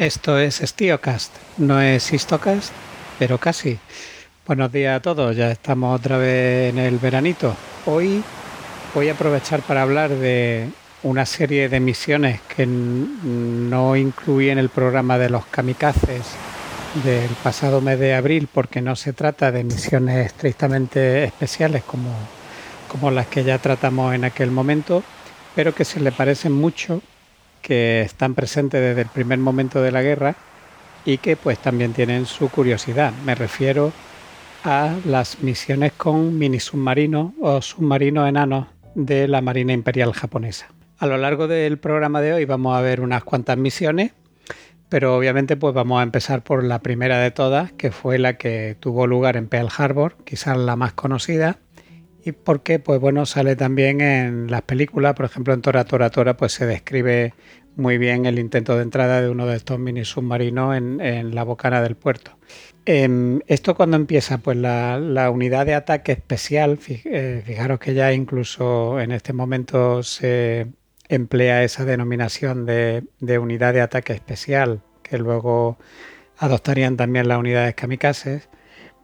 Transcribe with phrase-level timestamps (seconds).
[0.00, 2.72] Esto es StioCast, no es Histocast,
[3.18, 3.78] pero casi.
[4.46, 7.54] Buenos días a todos, ya estamos otra vez en el veranito.
[7.84, 8.24] Hoy
[8.94, 10.70] voy a aprovechar para hablar de
[11.02, 16.24] una serie de misiones que no incluí en el programa de los kamikazes
[17.04, 22.08] del pasado mes de abril porque no se trata de misiones estrictamente especiales como,
[22.88, 25.02] como las que ya tratamos en aquel momento,
[25.54, 27.02] pero que se le parecen mucho,
[27.62, 30.36] que están presentes desde el primer momento de la guerra
[31.04, 33.12] y que pues también tienen su curiosidad.
[33.24, 33.92] Me refiero
[34.64, 40.68] a las misiones con mini submarinos o submarinos enanos de la Marina Imperial japonesa.
[40.98, 44.12] A lo largo del programa de hoy vamos a ver unas cuantas misiones,
[44.90, 48.76] pero obviamente pues vamos a empezar por la primera de todas, que fue la que
[48.78, 51.58] tuvo lugar en Pearl Harbor, quizás la más conocida,
[52.24, 56.36] y porque pues bueno sale también en las películas, por ejemplo en Tora Tora Tora
[56.36, 57.32] pues se describe
[57.76, 61.82] muy bien el intento de entrada de uno de estos mini submarinos en, la bocana
[61.82, 62.36] del puerto.
[62.84, 69.00] Em, esto cuando empieza, pues la, unidad de ataque especial, eh, fijaros que ya incluso
[69.00, 70.66] en este momento se
[71.08, 73.04] emplea esa denominación de,
[73.38, 75.78] unidad de ataque especial, que luego
[76.38, 78.48] adoptarían también las unidades kamikazes.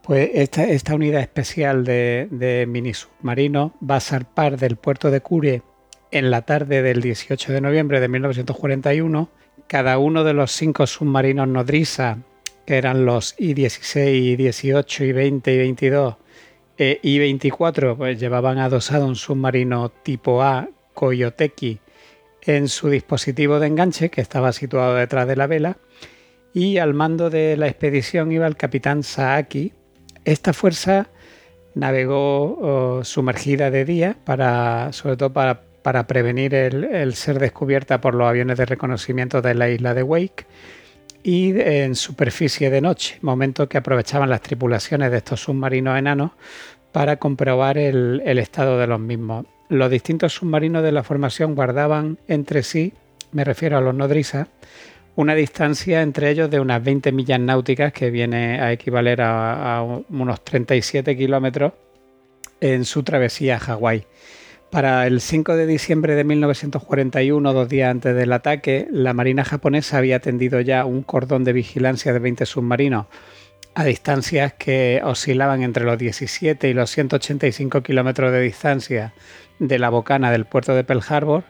[0.07, 5.63] Pues esta, unidad especial de, de mini submarinos va a zarpar del puerto de Cure
[6.11, 9.29] en la tarde del 18 de noviembre de 1941,
[9.67, 12.19] cada uno de los cinco submarinos nodriza,
[12.65, 16.15] que eran los I-16, I-18, I-20 y 22,
[16.77, 21.81] e I-24, pues llevaban adosado un submarino tipo A, Koyoteki,
[22.43, 25.75] en su dispositivo de enganche, que estaba situado detrás de la vela,
[26.53, 29.73] y al mando de la expedición iba el capitán Saaki.
[30.27, 31.07] Esta fuerza
[31.73, 38.27] navegó oh, sumergida de día, para, sobre todo para prevenir el, ser descubierta por los
[38.27, 40.45] aviones de reconocimiento de la isla de Wake
[41.23, 46.31] y en superficie de noche, momento que aprovechaban las tripulaciones de estos submarinos enanos
[46.91, 49.45] para comprobar el, estado de los mismos.
[49.69, 52.91] Los distintos submarinos de la formación guardaban entre sí,
[53.31, 54.49] me refiero a los nodrizas,
[55.17, 59.83] una distancia entre ellos de unas 20 millas náuticas que viene a equivaler a, a
[59.83, 61.73] unos 37 kilómetros
[62.61, 64.05] en su travesía a Hawái.
[64.69, 69.97] Para el 5 de diciembre de 1941, dos días antes del ataque, la Marina japonesa
[69.97, 73.07] había tendido ya un cordón de vigilancia de 20 submarinos
[73.73, 79.13] a distancias que oscilaban entre los 17 y los 185 kilómetros de distancia
[79.57, 81.43] de la bocana del puerto de Pearl Harbor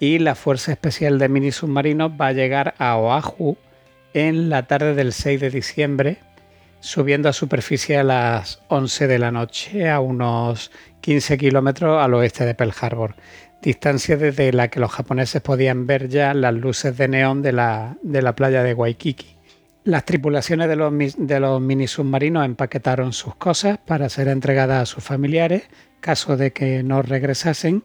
[0.00, 3.56] y la Fuerza Especial de Mini Submarinos va a llegar a Oahu
[4.14, 6.18] en la tarde del 6 de diciembre,
[6.80, 10.70] subiendo a superficie a las 11 de la noche a unos
[11.00, 13.16] 15 kilómetros al oeste de Pearl Harbor,
[13.60, 17.96] distancia desde la que los japoneses podían ver ya las luces de neón de la,
[18.36, 19.36] playa de Waikiki.
[19.84, 24.86] Las tripulaciones de los, de los mini submarinos empaquetaron sus cosas para ser entregadas a
[24.86, 25.64] sus familiares,
[26.00, 27.82] caso de que no regresasen.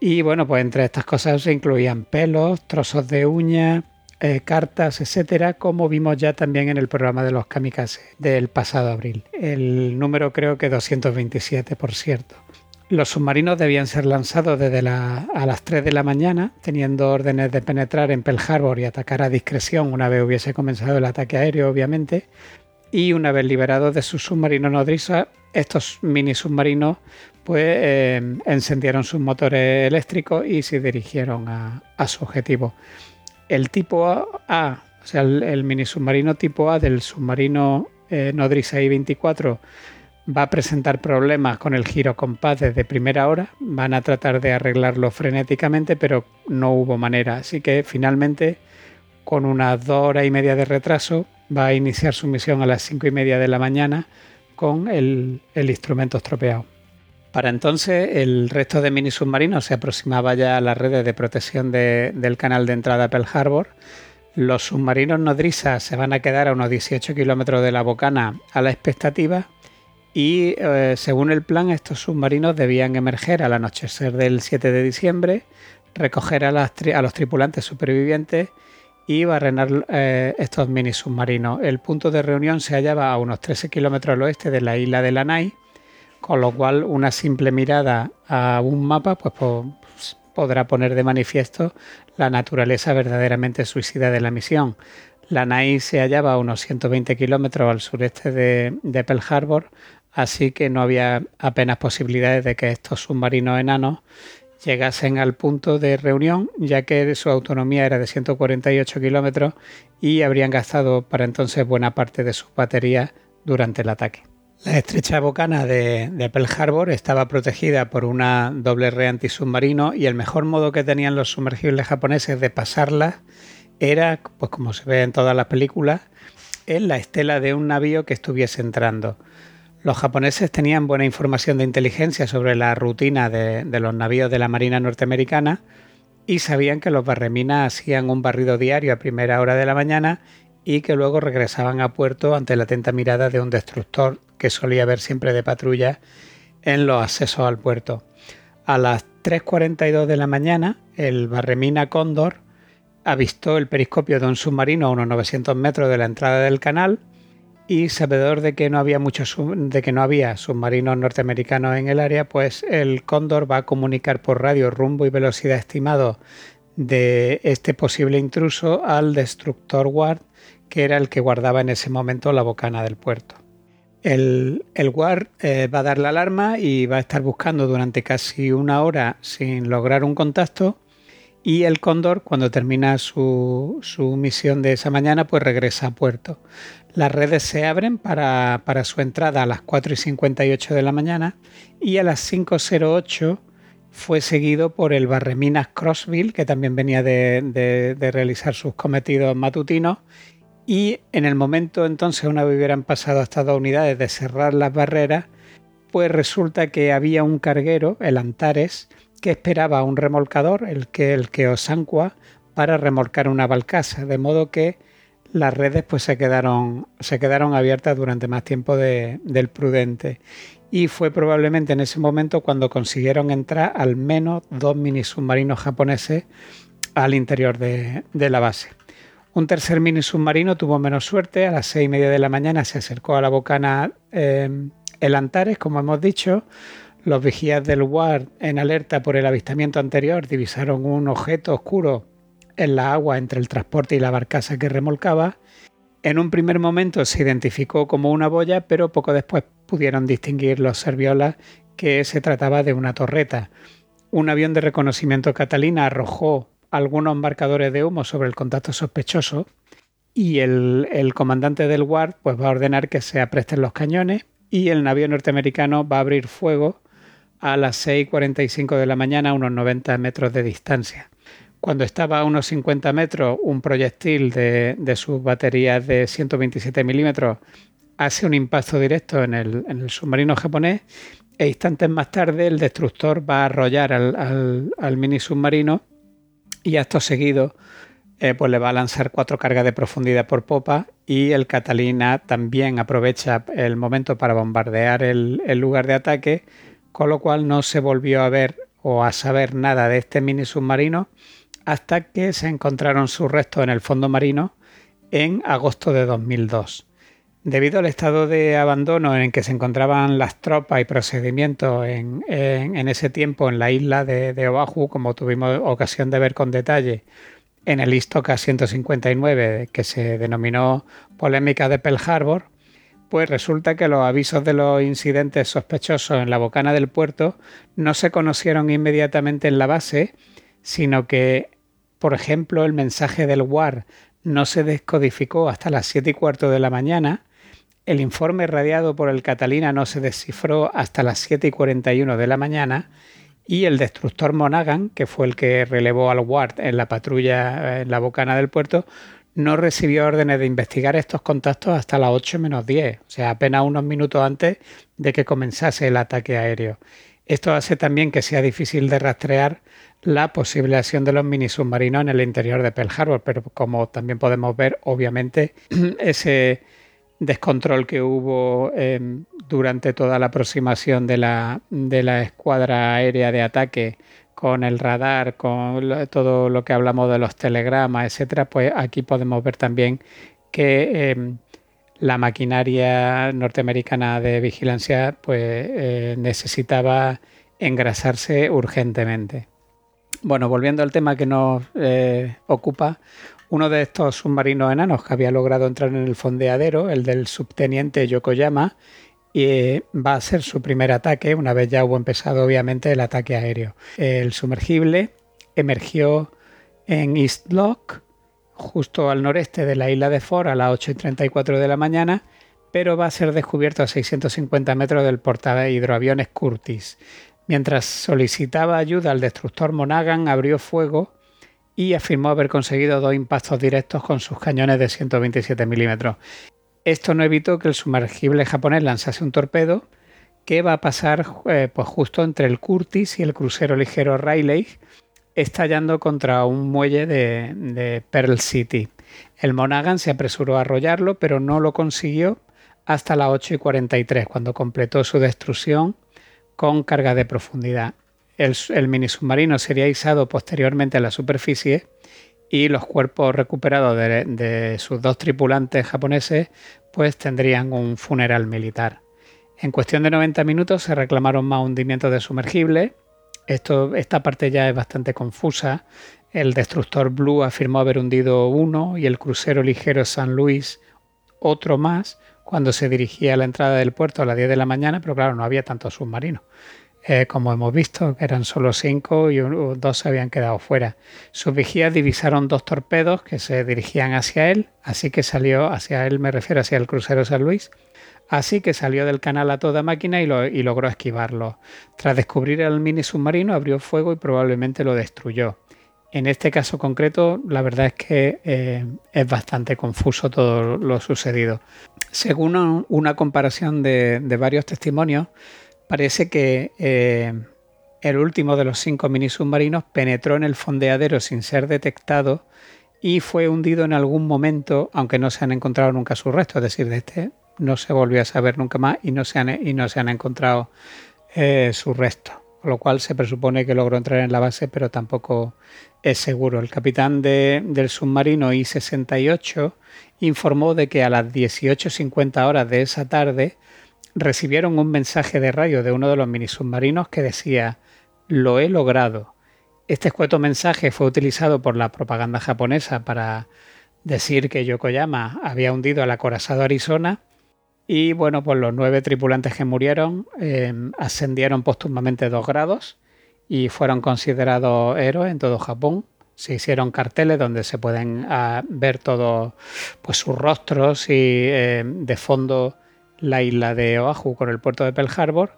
[0.00, 3.84] Y bueno, pues entre estas cosas se incluían pelos, trozos de uña,
[4.20, 8.90] eh, cartas, etcétera, como vimos ya también en el programa de los kamikazes del pasado
[8.90, 9.24] abril.
[9.32, 12.36] El número creo que 227, por cierto.
[12.88, 17.60] Los submarinos debían ser lanzados desde a las 3 de la mañana, teniendo órdenes de
[17.60, 21.68] penetrar en Pearl Harbor y atacar a discreción una vez hubiese comenzado el ataque aéreo,
[21.68, 22.26] obviamente.
[22.92, 26.98] Y una vez liberados de su submarino nodriza, estos mini submarinos
[27.46, 32.74] pues eh, encendieron sus motores eléctricos y se dirigieron a, su objetivo
[33.48, 34.04] el tipo
[34.48, 39.58] A, o sea, el, mini submarino tipo A del submarino eh, nodriza I-24
[40.36, 43.50] va a presentar problemas con el giro compás desde primera hora.
[43.60, 47.36] Van a tratar de arreglarlo frenéticamente, pero no hubo manera.
[47.36, 48.58] Así que finalmente,
[49.22, 51.26] con unas dos horas y media de retraso,
[51.56, 54.08] va a iniciar su misión a las cinco y media de la mañana
[54.56, 56.66] con el instrumento estropeado.
[57.36, 61.70] Para entonces, el resto de mini submarinos se aproximaba ya a las redes de protección
[61.70, 63.68] del canal de entrada a Pearl Harbor.
[64.34, 68.62] Los submarinos nodrizas se van a quedar a unos 18 kilómetros de la bocana a
[68.62, 69.48] la expectativa
[70.14, 75.42] y eh, según el plan estos submarinos debían emerger al anochecer del 7 de diciembre,
[75.94, 78.48] recoger a, los tripulantes supervivientes
[79.06, 81.60] y barrenar eh, estos mini submarinos.
[81.62, 85.02] El punto de reunión se hallaba a unos 13 kilómetros al oeste de la isla
[85.02, 85.54] de Lanai
[86.20, 91.72] con lo cual una simple mirada a un mapa pues, podrá poner de manifiesto
[92.16, 94.76] la naturaleza verdaderamente suicida de la misión.
[95.28, 99.70] La NAI se hallaba a unos 120 kilómetros al sureste de, Pearl Harbor,
[100.12, 104.00] así que no había apenas posibilidades de que estos submarinos enanos
[104.64, 109.54] llegasen al punto de reunión, ya que su autonomía era de 148 kilómetros
[110.00, 113.12] y habrían gastado para entonces buena parte de sus baterías
[113.44, 114.35] durante el ataque.
[114.66, 120.16] La estrecha bocana de, Pearl Harbor estaba protegida por una doble red antisubmarino y el
[120.16, 123.20] mejor modo que tenían los sumergibles japoneses de pasarla
[123.78, 126.00] era, pues como se ve en todas las películas,
[126.66, 129.16] en la estela de un navío que estuviese entrando.
[129.84, 134.48] Los japoneses tenían buena información de inteligencia sobre la rutina de, los navíos de la
[134.48, 135.60] Marina norteamericana
[136.26, 140.22] y sabían que los barreminas hacían un barrido diario a primera hora de la mañana
[140.68, 144.82] y que luego regresaban a puerto ante la atenta mirada de un destructor que solía
[144.82, 146.00] haber siempre de patrulla
[146.62, 148.02] en los accesos al puerto.
[148.64, 152.38] A las 3.42 de la mañana, el barremina Cóndor
[153.04, 156.98] avistó el periscopio de un submarino a unos 900 metros de la entrada del canal
[157.68, 162.00] y sabedor de que no había muchos de que no había submarinos norteamericanos en el
[162.00, 166.18] área, pues el Cóndor va a comunicar por radio rumbo y velocidad estimado
[166.76, 170.20] de este posible intruso al destructor Ward,
[170.68, 173.36] que era el que guardaba en ese momento la bocana del puerto.
[174.02, 178.02] El, el Ward eh, va a dar la alarma y va a estar buscando durante
[178.02, 180.78] casi una hora sin lograr un contacto
[181.48, 183.80] y el Cóndor, cuando termina su,
[184.18, 186.40] misión de esa mañana, pues regresa a puerto.
[186.92, 191.36] Las redes se abren para, su entrada a las 4 y 58 de la mañana
[191.80, 193.38] y a las 5.08
[193.92, 199.98] fue seguido por el Barreminas Crossville, que también venía de, realizar sus cometidos matutinos.
[200.66, 204.72] Y en el momento entonces, una vez hubieran pasado estas dos unidades de cerrar las
[204.72, 205.26] barreras,
[205.92, 208.88] pues resulta que había un carguero, el Antares,
[209.20, 211.54] que esperaba un remolcador, el que, el que
[212.54, 214.78] para remolcar una balcasa, de modo que
[215.32, 220.20] las redes pues se quedaron, se quedaron abiertas durante más tiempo del prudente.
[220.70, 226.24] Y fue probablemente en ese momento cuando consiguieron entrar al menos dos mini submarinos japoneses
[226.94, 228.70] al interior de, la base.
[229.36, 232.64] Un tercer mini submarino tuvo menos suerte, a las seis y media de la mañana
[232.64, 234.48] se acercó a la bocana eh,
[235.00, 236.44] el Antares, como hemos dicho,
[237.04, 242.08] los vigías del WAR, en alerta por el avistamiento anterior, divisaron un objeto oscuro
[242.56, 245.36] en la agua entre el transporte y la barcaza que remolcaba.
[246.02, 250.78] En un primer momento se identificó como una boya, pero poco después pudieron distinguir los
[250.78, 251.36] serviolas
[251.76, 253.50] que se trataba de una torreta.
[254.10, 259.46] Un avión de reconocimiento Catalina arrojó algunos marcadores de humo sobre el contacto sospechoso
[260.14, 264.68] y el, comandante del WAR pues, va a ordenar que se apresten los cañones y
[264.68, 266.80] el navío norteamericano va a abrir fuego
[267.38, 271.10] a las 6.45 de la mañana a unos 90 metros de distancia.
[271.60, 277.38] Cuando estaba a unos 50 metros, un proyectil de, sus baterías de 127 milímetros
[277.96, 280.82] hace un impacto directo en el, submarino japonés
[281.38, 285.82] e instantes más tarde el destructor va a arrollar al, mini submarino
[286.66, 287.54] y acto seguido
[288.18, 292.18] eh, pues le va a lanzar cuatro cargas de profundidad por popa y el Catalina
[292.18, 296.44] también aprovecha el momento para bombardear el lugar de ataque
[296.92, 300.44] con lo cual no se volvió a ver o a saber nada de este mini
[300.44, 301.08] submarino
[301.66, 304.54] hasta que se encontraron sus restos en el fondo marino
[305.10, 306.86] en agosto de 2002.
[307.46, 312.24] Debido al estado de abandono en el que se encontraban las tropas y procedimientos en,
[312.28, 317.04] ese tiempo en la isla de, Oahu, como tuvimos ocasión de ver con detalle
[317.64, 320.86] en el Istoka 159, que se denominó
[321.16, 322.46] Polémica de Pearl Harbor,
[323.10, 327.38] pues resulta que los avisos de los incidentes sospechosos en la bocana del puerto
[327.76, 330.16] no se conocieron inmediatamente en la base,
[330.62, 331.50] sino que,
[332.00, 333.86] por ejemplo, el mensaje del WAR
[334.24, 337.22] no se descodificó hasta las 7 y cuarto de la mañana,
[337.86, 342.26] el informe radiado por el Catalina no se descifró hasta las 7 y 41 de
[342.26, 342.90] la mañana,
[343.46, 347.90] y el destructor Monaghan, que fue el que relevó al WAR en la patrulla en
[347.90, 348.84] la bocana del puerto,
[349.36, 353.62] no recibió órdenes de investigar estos contactos hasta las 8 menos 10, o sea, apenas
[353.62, 354.58] unos minutos antes
[354.96, 356.78] de que comenzase el ataque aéreo.
[357.26, 359.60] Esto hace también que sea difícil de rastrear
[360.02, 363.88] la posible acción de los mini submarinos en el interior de Pearl Harbor, pero como
[363.88, 365.54] también podemos ver, obviamente,
[365.98, 366.62] ese
[367.18, 373.42] descontrol que hubo em, durante toda la aproximación de la, de la escuadra aérea de
[373.42, 373.98] ataque
[374.34, 379.42] con el radar, con todo lo que hablamos de los telegramas, etcétera, pues aquí podemos
[379.42, 380.00] ver también
[380.50, 381.38] que em,
[381.98, 387.20] la maquinaria norteamericana de vigilancia pues eh, necesitaba
[387.58, 389.48] engrasarse urgentemente.
[390.22, 393.00] Bueno, volviendo al tema que nos eh, ocupa,
[393.48, 398.06] uno de estos submarinos enanos que había logrado entrar en el fondeadero, el del subteniente
[398.06, 398.76] Yokoyama,
[399.32, 403.00] y eh, va a ser su primer ataque, una vez ya hubo empezado obviamente el
[403.00, 403.76] ataque aéreo.
[403.98, 405.10] El sumergible
[405.54, 406.32] emergió
[406.86, 408.00] en East Lock,
[408.54, 411.76] justo al noreste de la isla de Ford, a las 8 y 34 de la
[411.76, 412.22] mañana,
[412.72, 416.98] pero va a ser descubierto a 650 metros del portal hidroaviones Curtis.
[417.46, 421.12] Mientras solicitaba ayuda al destructor Monaghan, abrió fuego
[421.76, 426.16] y afirmó haber conseguido dos impactos directos con sus cañones de 127 milímetros.
[426.84, 429.84] Esto no evitó que el sumergible japonés lanzase un torpedo
[430.46, 434.66] que va a pasar eh, pues justo entre el Curtis y el crucero ligero Rayleigh,
[435.34, 438.88] estallando contra un muelle de, de Pearl City.
[439.36, 442.38] El Monaghan se apresuró a arrollarlo, pero no lo consiguió
[442.86, 445.96] hasta las 8 y 43, cuando completó su destrucción
[446.54, 447.94] con carga de profundidad.
[448.36, 451.86] El, el mini submarino sería izado posteriormente a la superficie
[452.48, 456.48] y los cuerpos recuperados de, sus dos tripulantes japoneses
[456.92, 459.00] pues tendrían un funeral militar.
[459.58, 462.94] En cuestión de 90 minutos se reclamaron más hundimientos de sumergible.
[463.46, 465.86] Esto, esta parte ya es bastante confusa.
[466.30, 470.80] El destructor Blue afirmó haber hundido uno y el crucero ligero San Luis
[471.40, 474.66] otro más cuando se dirigía a la entrada del puerto a las 10 de la
[474.66, 476.42] mañana, pero claro, no había tantos submarinos.
[477.08, 480.96] Eh, como hemos visto, eran solo cinco y dos se habían quedado fuera.
[481.30, 486.18] Sus vigías divisaron dos torpedos que se dirigían hacia él, así que salió hacia él,
[486.18, 487.70] me refiero hacia el crucero San Luis,
[488.28, 491.60] así que salió del canal a toda máquina y, logró esquivarlo.
[491.96, 495.58] Tras descubrir el mini submarino, abrió fuego y probablemente lo destruyó.
[496.10, 501.60] En este caso concreto, la verdad es que eh, es bastante confuso todo lo sucedido.
[502.10, 505.28] Según una comparación de varios testimonios,
[505.88, 507.32] parece que eh,
[508.02, 512.44] el último de los cinco mini submarinos penetró en el fondeadero sin ser detectado
[513.00, 516.62] y fue hundido en algún momento, aunque no se han encontrado nunca sus restos, es
[516.62, 519.74] decir, de este no se volvió a saber nunca más y no se han, y
[519.74, 520.70] no se han encontrado
[521.34, 524.90] eh, sus restos, con lo cual se presupone que logró entrar en la base, pero
[524.90, 525.54] tampoco
[526.02, 526.60] es seguro.
[526.60, 529.72] El capitán del submarino I-68
[530.20, 533.56] informó de que a las 18.50 horas de esa tarde
[534.16, 537.78] recibieron un mensaje de radio de uno de los mini submarinos que decía
[538.28, 539.34] lo he logrado.
[539.88, 543.46] Este escueto mensaje fue utilizado por la propaganda japonesa para
[544.02, 547.20] decir que Yokoyama había hundido al acorazado Arizona
[547.86, 552.96] y bueno, pues los nueve tripulantes que murieron em, ascendieron póstumamente dos grados
[553.48, 556.06] y fueron considerados héroes en todo Japón.
[556.34, 559.52] Se hicieron carteles donde se pueden ah, ver todos
[560.02, 562.76] pues, sus rostros y em, de fondo
[563.18, 565.52] la isla de Oahu con el puerto de Pearl Harbor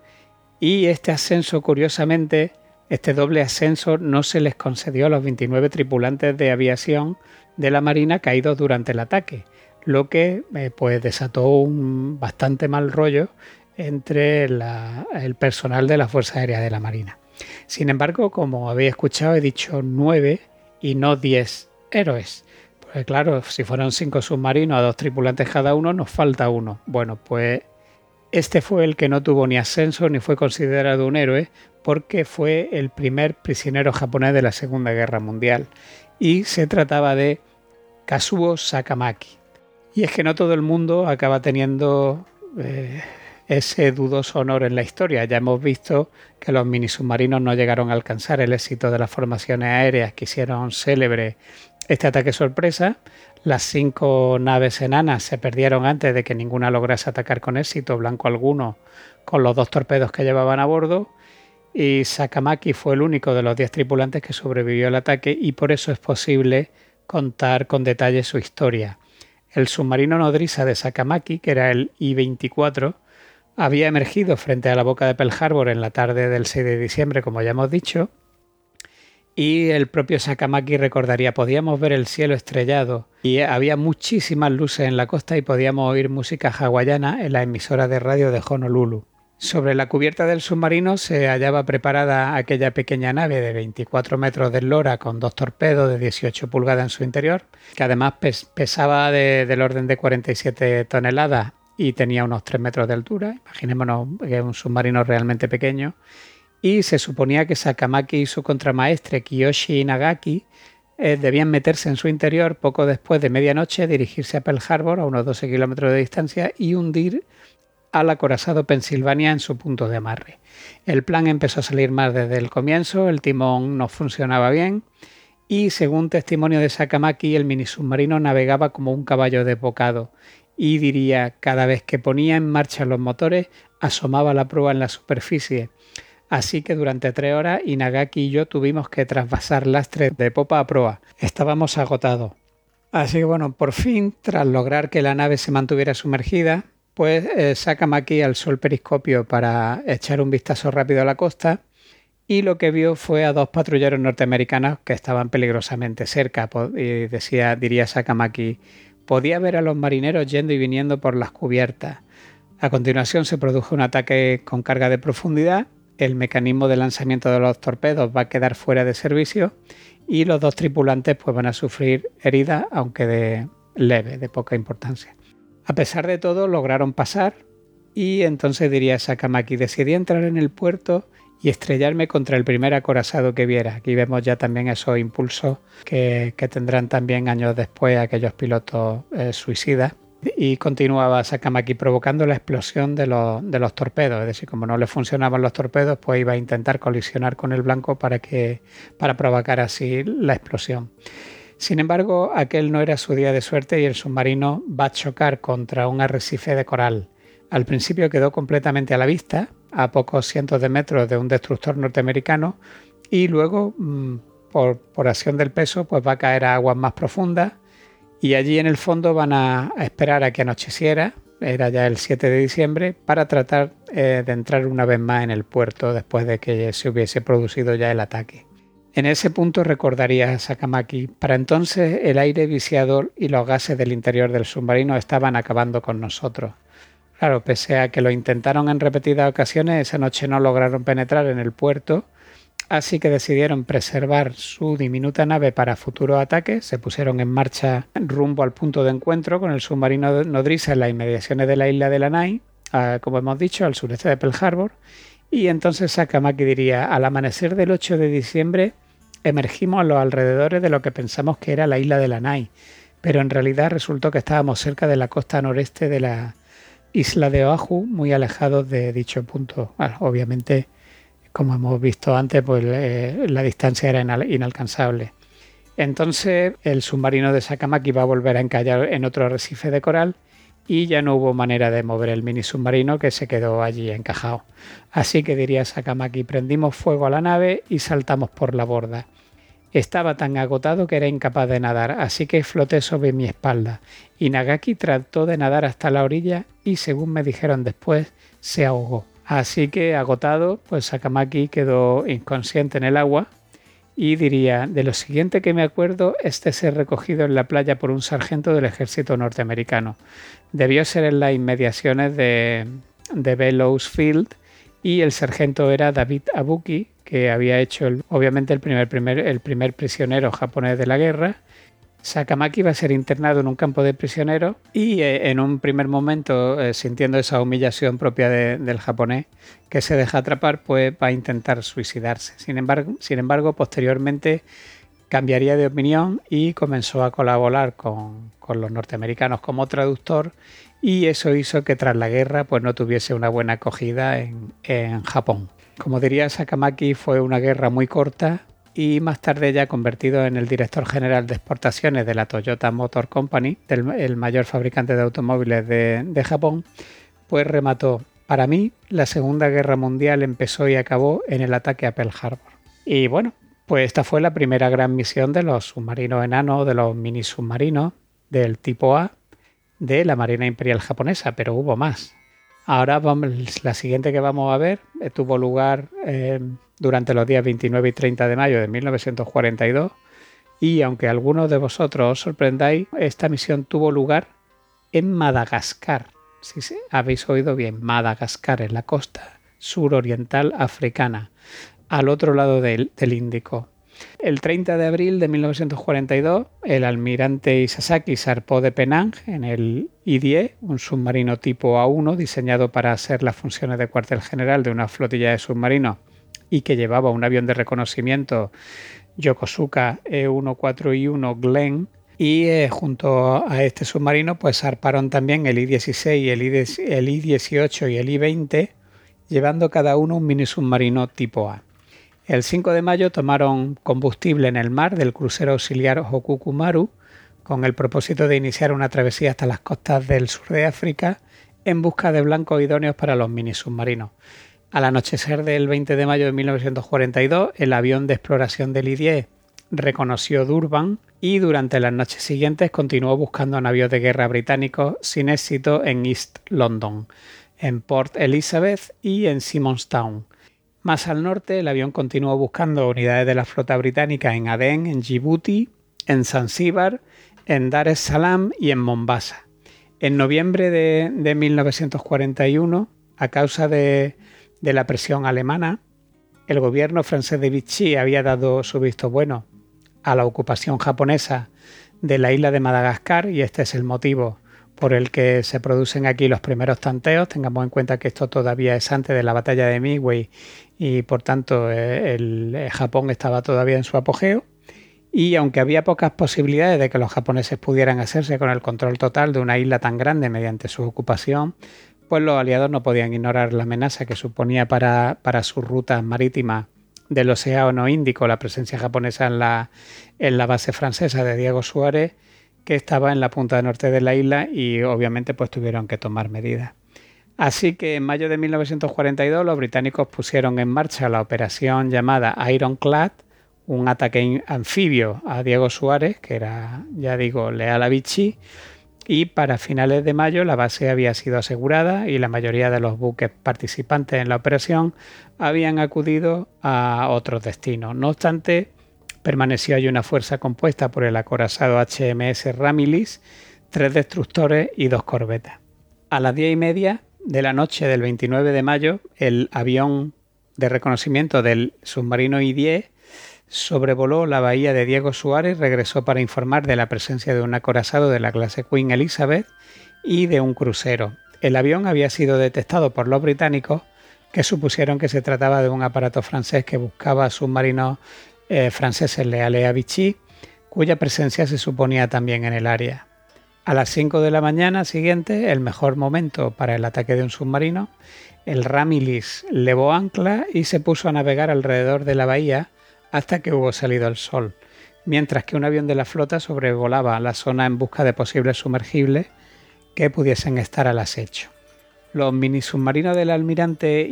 [0.60, 2.52] y este ascenso, curiosamente,
[2.88, 7.16] este doble ascenso no se les concedió a los 29 tripulantes de aviación
[7.56, 9.44] de la Marina caídos durante el ataque,
[9.84, 13.28] lo que eh, pues desató un bastante mal rollo
[13.76, 17.18] entre el personal de la Fuerza Aérea de la Marina.
[17.66, 20.40] Sin embargo, como habéis escuchado, he dicho nueve
[20.80, 22.44] y no diez héroes.
[22.92, 26.80] Pues claro, si fueron cinco submarinos a dos tripulantes cada uno, nos falta uno.
[26.86, 27.62] Bueno, pues
[28.32, 31.50] este fue el que no tuvo ni ascenso ni fue considerado un héroe
[31.82, 35.66] porque fue el primer prisionero japonés de la Segunda Guerra Mundial
[36.18, 37.40] y se trataba de
[38.06, 39.38] Kazuo Sakamaki.
[39.94, 42.24] Y es que no todo el mundo acaba teniendo
[42.58, 43.02] eh,
[43.48, 45.24] ese dudoso honor en la historia.
[45.24, 49.10] Ya hemos visto que los mini submarinos no llegaron a alcanzar el éxito de las
[49.10, 51.36] formaciones aéreas que hicieron célebre
[51.88, 52.98] este ataque sorpresa.
[53.44, 58.28] Las cinco naves enanas se perdieron antes de que ninguna lograse atacar con éxito, blanco
[58.28, 58.76] alguno,
[59.24, 61.08] con los dos torpedos que llevaban a bordo.
[61.72, 65.72] Y Sakamaki fue el único de los diez tripulantes que sobrevivió al ataque y por
[65.72, 66.70] eso es posible
[67.06, 68.98] contar con detalle su historia.
[69.50, 72.94] El submarino nodriza de Sakamaki, que era el I-24,
[73.58, 76.78] había emergido frente a la boca de Pearl Harbor en la tarde del 6 de
[76.78, 78.08] diciembre, como ya hemos dicho,
[79.34, 84.96] y el propio Sakamaki recordaría, podíamos ver el cielo estrellado y había muchísimas luces en
[84.96, 89.04] la costa y podíamos oír música hawaiana en la emisora de radio de Honolulu.
[89.36, 94.58] Sobre la cubierta del submarino se hallaba preparada aquella pequeña nave de 24 metros de
[94.58, 97.44] eslora con dos torpedos de 18 pulgadas en su interior,
[97.76, 98.14] que además
[98.54, 103.36] pesaba del orden de 47 toneladas y tenía unos 3 metros de altura.
[103.46, 105.94] Imaginémonos que es un submarino realmente pequeño
[106.60, 110.44] y se suponía que Sakamaki y su contramaestre Kiyoshi Nagaki
[110.98, 115.06] eh, debían meterse en su interior poco después de medianoche, dirigirse a Pearl Harbor a
[115.06, 117.24] unos 12 kilómetros de distancia y hundir
[117.92, 120.40] al acorazado Pensilvania en su punto de amarre.
[120.84, 124.82] El plan empezó a salir más desde el comienzo, el timón no funcionaba bien
[125.46, 130.10] y según testimonio de Sakamaki el mini submarino navegaba como un caballo desbocado
[130.58, 133.48] y diría cada vez que ponía en marcha los motores
[133.80, 135.70] asomaba la proa en la superficie.
[136.28, 140.66] Así que durante tres horas Inagaki y yo tuvimos que trasvasar lastre de popa a
[140.66, 141.00] proa.
[141.18, 142.32] Estábamos agotados.
[142.90, 147.54] Así que bueno, por fin, tras lograr que la nave se mantuviera sumergida, pues eh,
[147.54, 151.62] Sakamaki alzó el periscopio para echar un vistazo rápido a la costa
[152.26, 156.50] y lo que vio fue a dos patrulleros norteamericanos que estaban peligrosamente cerca.
[156.74, 158.58] Decía, diría Sakamaki,
[159.08, 162.00] podía ver a los marineros yendo y viniendo por las cubiertas.
[162.60, 167.40] A continuación se produjo un ataque con carga de profundidad, el mecanismo de lanzamiento de
[167.40, 169.54] los torpedos va a quedar fuera de servicio
[170.06, 175.16] y los dos tripulantes pues, van a sufrir heridas, aunque de leve, de poca importancia.
[175.64, 177.34] A pesar de todo, lograron pasar
[177.94, 181.08] y entonces diría Sakamaki, decidí entrar en el puerto
[181.40, 183.76] y estrellarme contra el primer acorazado que viera.
[183.76, 189.94] Aquí vemos ya también esos impulsos que, tendrán también años después aquellos pilotos eh, suicidas.
[190.36, 194.20] Y continuaba Sakamaki provocando la explosión de los, de los, torpedos.
[194.20, 197.62] Es decir, como no le funcionaban los torpedos, pues iba a intentar colisionar con el
[197.62, 198.60] blanco para, que,
[198.98, 200.90] para provocar así la explosión.
[201.56, 205.40] Sin embargo, aquel no era su día de suerte y el submarino va a chocar
[205.40, 207.08] contra un arrecife de coral.
[207.50, 211.76] Al principio quedó completamente a la vista, a pocos cientos de metros de un destructor
[211.76, 212.56] norteamericano
[213.10, 214.16] y luego mm,
[214.50, 217.52] por, acción del peso pues va a caer a aguas más profundas
[218.20, 222.28] y allí en el fondo van a, esperar a que anocheciera, era ya el 7
[222.28, 226.40] de diciembre, para tratar eh, de entrar una vez más en el puerto después de
[226.40, 228.48] que se hubiese producido ya el ataque.
[228.92, 233.92] En ese punto recordaría a Sakamaki, para entonces el aire viciador y los gases del
[233.92, 236.54] interior del submarino estaban acabando con nosotros.
[237.18, 241.40] Claro, pese a que lo intentaron en repetidas ocasiones, esa noche no lograron penetrar en
[241.40, 242.04] el puerto,
[242.68, 248.44] así que decidieron preservar su diminuta nave para futuros ataques, se pusieron en marcha rumbo
[248.44, 251.98] al punto de encuentro con el submarino nodriza en las inmediaciones de la isla de
[251.98, 252.40] Lanai,
[253.00, 254.70] como hemos dicho, al sureste de Pearl Harbor,
[255.28, 258.74] y entonces Sakamaki diría, al amanecer del 8 de diciembre
[259.24, 262.50] emergimos a los alrededores de lo que pensamos que era la isla de Lanai,
[263.00, 266.36] pero en realidad resultó que estábamos cerca de la costa noreste de la
[266.92, 269.74] isla de Oahu, muy alejados de dicho punto.
[270.00, 270.68] obviamente,
[271.32, 275.12] como hemos visto antes, pues eh, la distancia era inalcanzable.
[275.76, 280.16] Entonces el submarino de Sakamaki va a volver a encallar en otro arrecife de coral
[280.66, 284.42] y ya no hubo manera de mover el mini submarino que se quedó allí encajado.
[284.90, 289.06] Así que diría Sakamaki, prendimos fuego a la nave y saltamos por la borda.
[289.72, 293.80] Estaba tan agotado que era incapaz de nadar, así que floté sobre mi espalda,
[294.18, 299.04] y Nagaki trató de nadar hasta la orilla y, según me dijeron después, se ahogó.
[299.26, 303.26] Así que, agotado, pues Sakamaki quedó inconsciente en el agua
[303.94, 307.78] y diría, de lo siguiente que me acuerdo es de ser recogido en la playa
[307.78, 309.96] por un sargento del ejército norteamericano.
[310.52, 312.66] Debió ser en las inmediaciones de,
[313.12, 314.28] de Bellows Field
[314.82, 319.72] y el sargento era David Abuki, que había hecho obviamente el primer, primer, el primer
[319.72, 321.36] prisionero japonés de la guerra.
[322.02, 325.88] Sakamaki va a ser internado en un campo de prisioneros y eh, en un primer
[325.88, 329.24] momento, eh, sintiendo esa humillación propia del japonés
[329.70, 332.34] que se deja atrapar, pues va a intentar suicidarse.
[332.36, 334.42] Sin embargo, sin embargo posteriormente
[335.08, 340.32] cambiaría de opinión y comenzó a colaborar con, con, los norteamericanos como traductor
[340.82, 345.02] y eso hizo que tras la guerra pues no tuviese una buena acogida en, en
[345.04, 345.48] Japón.
[345.78, 348.42] Como diría Sakamaki, fue una guerra muy corta
[348.74, 353.08] y más tarde ya convertido en el director general de exportaciones de la Toyota Motor
[353.08, 356.64] Company, el mayor fabricante de automóviles de, Japón,
[357.28, 358.02] pues remató.
[358.26, 362.52] Para mí, la Segunda Guerra Mundial empezó y acabó en el ataque a Pearl Harbor.
[362.84, 363.32] Y bueno,
[363.66, 367.92] pues esta fue la primera gran misión de los submarinos enanos, de los mini submarinos
[368.30, 369.12] del tipo A
[369.78, 372.14] de la Marina Imperial japonesa, pero hubo más.
[372.70, 376.38] Ahora vamos, la siguiente que vamos a ver eh, tuvo lugar eh,
[376.78, 379.90] durante los días 29 y 30 de mayo de 1942
[380.60, 384.28] y aunque algunos de vosotros os sorprendáis, esta misión tuvo lugar
[384.92, 386.08] en Madagascar.
[386.42, 391.30] Si habéis oído bien, Madagascar, en la costa suroriental africana,
[391.88, 393.70] al otro lado del Índico.
[394.18, 400.54] El 30 de abril de 1942, el almirante Isasaki zarpó de Penang en el I-10,
[400.60, 405.30] un submarino tipo A1 diseñado para hacer las funciones de cuartel general de una flotilla
[405.30, 405.98] de submarinos
[406.50, 408.50] y que llevaba un avión de reconocimiento
[409.16, 411.88] Yokosuka E-14I-1 Glenn.
[412.20, 416.32] Y eh, junto a este submarino pues zarparon también el I-16,
[416.88, 418.70] el I-18 y el I-20,
[419.28, 421.62] llevando cada uno un mini submarino tipo A.
[422.28, 426.90] El 5 de mayo tomaron combustible en el mar del crucero auxiliar Hokukumaru
[427.42, 431.20] con el propósito de iniciar una travesía hasta las costas del sur de África
[431.64, 434.10] en busca de blancos idóneos para los mini submarinos.
[434.70, 439.26] Al anochecer del 20 de mayo de 1942, el avión de exploración del I-10
[439.70, 445.82] reconoció Durban y durante las noches siguientes continuó buscando navíos de guerra británicos sin éxito
[445.82, 447.08] en East London,
[447.56, 450.26] en Port Elizabeth y en Simonstown.
[450.82, 455.00] Más al norte, el avión continuó buscando unidades de la flota británica en Aden, en
[455.00, 455.68] Djibouti,
[456.06, 457.00] en Zanzíbar,
[457.46, 459.46] en Dar es Salaam y en Mombasa.
[460.00, 464.16] En noviembre de, 1941, a causa de,
[464.60, 465.80] de la presión alemana,
[466.46, 469.44] el gobierno francés de Vichy había dado su visto bueno
[470.04, 471.50] a la ocupación japonesa
[472.00, 474.38] de la isla de Madagascar y este es el motivo
[474.76, 477.28] por el que se producen aquí los primeros tanteos.
[477.28, 480.30] Tengamos en cuenta que esto todavía es antes de la batalla de Midway
[480.78, 484.44] y por tanto eh, el, eh, Japón estaba todavía en su apogeo.
[485.10, 489.32] Y aunque había pocas posibilidades de que los japoneses pudieran hacerse con el control total
[489.32, 491.54] de una isla tan grande mediante su ocupación,
[492.08, 496.66] pues los aliados no podían ignorar la amenaza que suponía para, para sus rutas marítimas
[497.08, 499.70] del Océano Índico la presencia japonesa en la,
[500.18, 502.14] en la base francesa de Diego Suárez,
[502.64, 506.28] que estaba en la punta norte de la isla y obviamente pues tuvieron que tomar
[506.28, 506.77] medidas.
[507.38, 513.12] Así que en mayo de 1942 los británicos pusieron en marcha la operación llamada Ironclad,
[513.68, 518.38] un ataque anfibio a Diego Suárez, que era, ya digo, leal a Vichy,
[519.06, 522.98] y para finales de mayo la base había sido asegurada y la mayoría de los
[522.98, 524.92] buques participantes en la operación
[525.38, 527.94] habían acudido a otros destinos.
[527.94, 528.72] No obstante,
[529.22, 533.22] permaneció allí una fuerza compuesta por el acorazado HMS Ramilis,
[533.70, 535.60] tres destructores y dos corbetas.
[536.10, 540.14] A las diez y media de la noche del 29 de mayo, el avión
[540.56, 542.90] de reconocimiento del submarino I-10
[543.48, 548.10] sobrevoló la bahía de Diego Suárez regresó para informar de la presencia de un acorazado
[548.10, 549.46] de la clase Queen Elizabeth
[550.04, 551.16] y de un crucero.
[551.40, 553.82] El avión había sido detectado por los británicos
[554.32, 557.98] que supusieron que se trataba de un aparato francés que buscaba submarinos
[558.48, 560.16] eh, franceses leales a Vichy,
[560.68, 563.07] cuya presencia se suponía también en el área.
[563.68, 567.28] A las 5 de la mañana siguiente, el mejor momento para el ataque de un
[567.28, 567.90] submarino,
[568.46, 572.70] el Ramilis levó ancla y se puso a navegar alrededor de la bahía
[573.12, 574.54] hasta que hubo salido el sol,
[575.04, 579.26] mientras que un avión de la flota sobrevolaba la zona en busca de posibles sumergibles
[579.94, 581.50] que pudiesen estar al acecho.
[582.14, 584.08] Los mini submarinos del almirante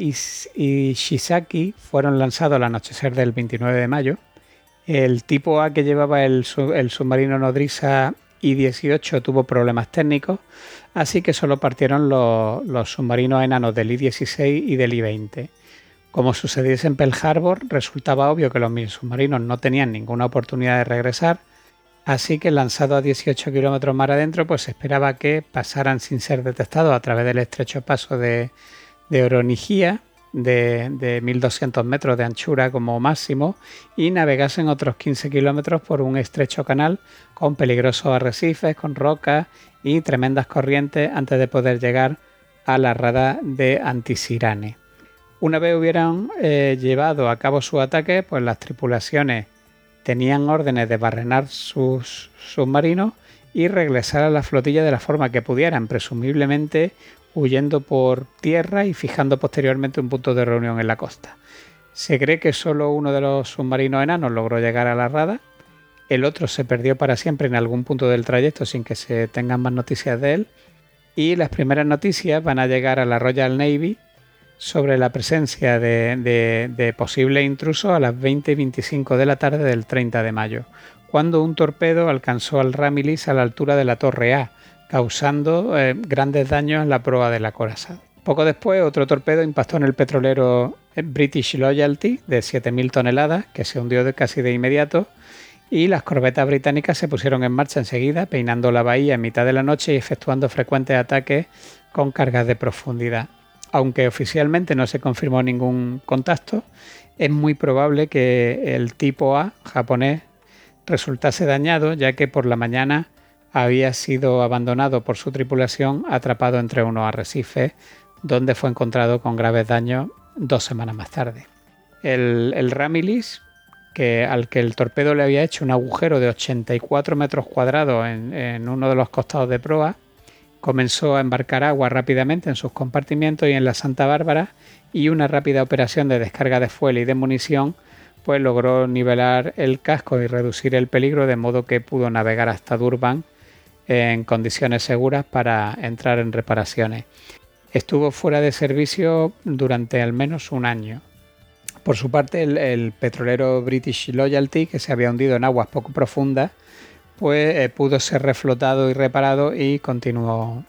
[0.55, 4.19] Ishisaki fueron lanzados al anochecer del 29 de mayo.
[4.87, 10.39] El tipo A que llevaba el, submarino nodriza I-18 tuvo problemas técnicos,
[10.95, 15.49] así que solo partieron los, submarinos enanos del I-16 y del I-20.
[16.11, 20.79] Como sucediese en Pearl Harbor, resultaba obvio que los mini submarinos no tenían ninguna oportunidad
[20.79, 21.41] de regresar,
[22.05, 26.95] así que lanzado a 18 kilómetros mar adentro, pues esperaba que pasaran sin ser detectados
[26.95, 28.51] a través del estrecho paso de,
[29.11, 30.01] de Oronigía,
[30.37, 33.57] de, de, 1200 metros de anchura como máximo,
[33.97, 36.99] y navegasen otros 15 kilómetros por un estrecho canal
[37.35, 39.47] con peligrosos arrecifes, con rocas
[39.83, 42.19] y tremendas corrientes antes de poder llegar
[42.67, 44.77] a la rada de Antisirane.
[45.41, 49.47] Una vez hubieran eh, llevado a cabo su ataque, pues las tripulaciones
[50.03, 53.13] tenían órdenes de barrenar sus submarinos
[53.55, 56.93] y regresar a la flotilla de la forma que pudieran, presumiblemente
[57.37, 61.37] huyendo por tierra y fijando posteriormente un punto de reunión en la costa.
[61.93, 65.41] Se cree que solo uno de los submarinos enanos logró llegar a la rada,
[66.09, 69.61] el otro se perdió para siempre en algún punto del trayecto sin que se tengan
[69.61, 70.47] más noticias de él,
[71.15, 73.99] y las primeras noticias van a llegar a la Royal Navy
[74.57, 76.17] sobre la presencia de,
[76.75, 80.65] de, posibles intrusos a las 20 y 25 de la tarde del 30 de mayo,
[81.11, 84.53] cuando un torpedo alcanzó al Ramilis a la altura de la Torre A,
[84.89, 87.99] causando eh, grandes daños en la proa de la coraza.
[88.25, 93.79] Poco después, otro torpedo impactó en el petrolero British Loyalty de 7.000 toneladas, que se
[93.79, 95.07] hundió de casi de inmediato,
[95.71, 99.53] y las corbetas británicas se pusieron en marcha enseguida, peinando la bahía en mitad de
[99.53, 101.47] la noche y efectuando frecuentes ataques
[101.93, 103.29] con cargas de profundidad
[103.73, 106.63] aunque oficialmente no se confirmó ningún contacto,
[107.19, 110.23] es muy probable que el tipo A japonés
[110.87, 113.09] resultase dañado, ya que por la mañana
[113.65, 117.73] había sido abandonado por su tripulación atrapado entre unos arrecifes,
[118.23, 121.47] donde fue encontrado con graves daños dos semanas más tarde.
[122.03, 123.41] El, Ramilis,
[123.95, 128.35] que, al que el torpedo le había hecho un agujero de 84 metros cuadrados en,
[128.35, 129.97] en uno de los costados de proa,
[130.61, 134.49] comenzó a embarcar agua rápidamente en sus compartimientos y en la Santa Bárbara
[134.93, 137.75] y una rápida operación de descarga de fuel y de munición
[138.23, 142.77] pues logró nivelar el casco y reducir el peligro de modo que pudo navegar hasta
[142.77, 143.25] Durban
[143.89, 147.05] en condiciones seguras para entrar en reparaciones.
[147.73, 151.03] Estuvo fuera de servicio durante al menos un año.
[151.83, 156.51] Por su parte, el, petrolero British Loyalty, que se había hundido en aguas poco profundas,
[157.17, 160.65] pues eh, pudo ser reflotado y reparado y continuó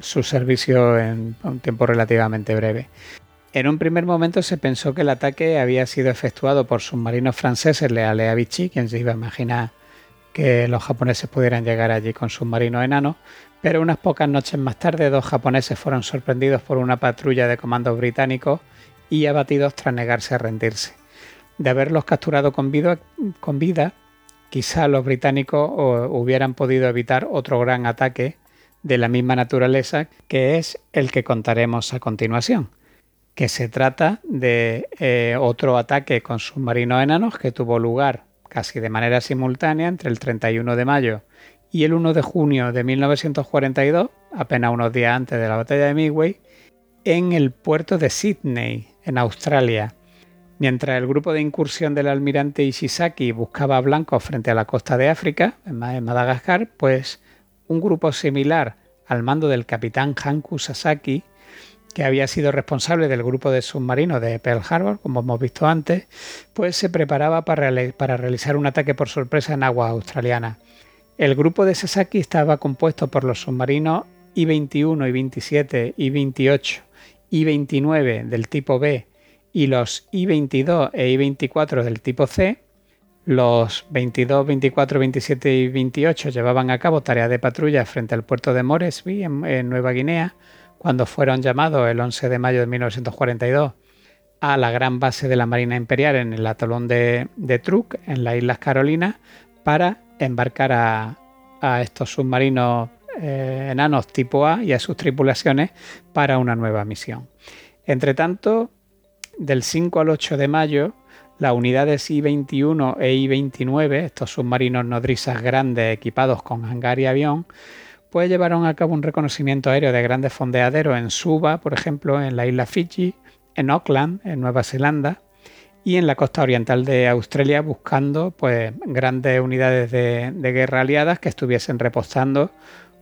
[0.00, 2.88] su servicio en un tiempo relativamente breve.
[3.52, 7.90] En un primer momento se pensó que el ataque había sido efectuado por submarinos franceses
[7.90, 9.70] leales a Vichy, quien se iba a imaginar
[10.36, 13.16] que los japoneses pudieran llegar allí con submarinos enanos,
[13.62, 17.96] pero unas pocas noches más tarde dos japoneses fueron sorprendidos por una patrulla de comandos
[17.96, 18.60] británicos
[19.08, 20.92] y abatidos tras negarse a rendirse.
[21.56, 23.94] De haberlos capturado con vida,
[24.50, 25.70] quizá los británicos
[26.10, 28.36] hubieran podido evitar otro gran ataque
[28.82, 32.68] de la misma naturaleza que es el que contaremos a continuación,
[33.34, 38.88] que se trata de eh, otro ataque con submarinos enanos que tuvo lugar casi de
[38.88, 41.22] manera simultánea entre el 31 de mayo
[41.70, 45.94] y el 1 de junio de 1942, apenas unos días antes de la batalla de
[45.94, 46.40] Midway,
[47.04, 49.94] en el puerto de Sydney, en Australia.
[50.58, 55.10] Mientras el grupo de incursión del almirante Ishizaki buscaba blancos frente a la costa de
[55.10, 57.20] África, en Madagascar, pues
[57.68, 61.22] un grupo similar al mando del capitán Hanku Sasaki
[61.96, 66.06] que había sido responsable del grupo de submarinos de Pearl Harbor, como hemos visto antes,
[66.52, 70.58] pues se preparaba para, realizar un ataque por sorpresa en aguas australianas.
[71.16, 74.04] El grupo de Sasaki estaba compuesto por los submarinos
[74.34, 76.80] I-21, I-27, I-28,
[77.30, 79.06] I-29 del tipo B
[79.54, 82.58] y los I-22 e I-24 del tipo C.
[83.24, 88.52] Los 22, 24, 27 y 28 llevaban a cabo tareas de patrulla frente al puerto
[88.52, 90.34] de Moresby, en Nueva Guinea,
[90.86, 93.72] cuando fueron llamados el 11 de mayo de 1942
[94.40, 97.28] a la gran base de la Marina Imperial en el atolón de,
[97.60, 99.16] Truk, en las Islas Carolinas,
[99.64, 102.88] para embarcar a, estos submarinos
[103.20, 105.72] eh, enanos tipo A y a sus tripulaciones
[106.12, 107.28] para una nueva misión.
[107.84, 108.70] Entre tanto,
[109.38, 110.94] del 5 al 8 de mayo,
[111.40, 117.44] las unidades I-21 e I-29, estos submarinos nodrizas grandes equipados con hangar y avión,
[118.16, 122.34] pues llevaron a cabo un reconocimiento aéreo de grandes fondeaderos en Suba, por ejemplo, en
[122.34, 123.12] la isla Fiji,
[123.54, 125.20] en Auckland, en Nueva Zelanda,
[125.84, 131.28] y en la costa oriental de Australia buscando pues, grandes unidades de, guerra aliadas que
[131.28, 132.52] estuviesen reposando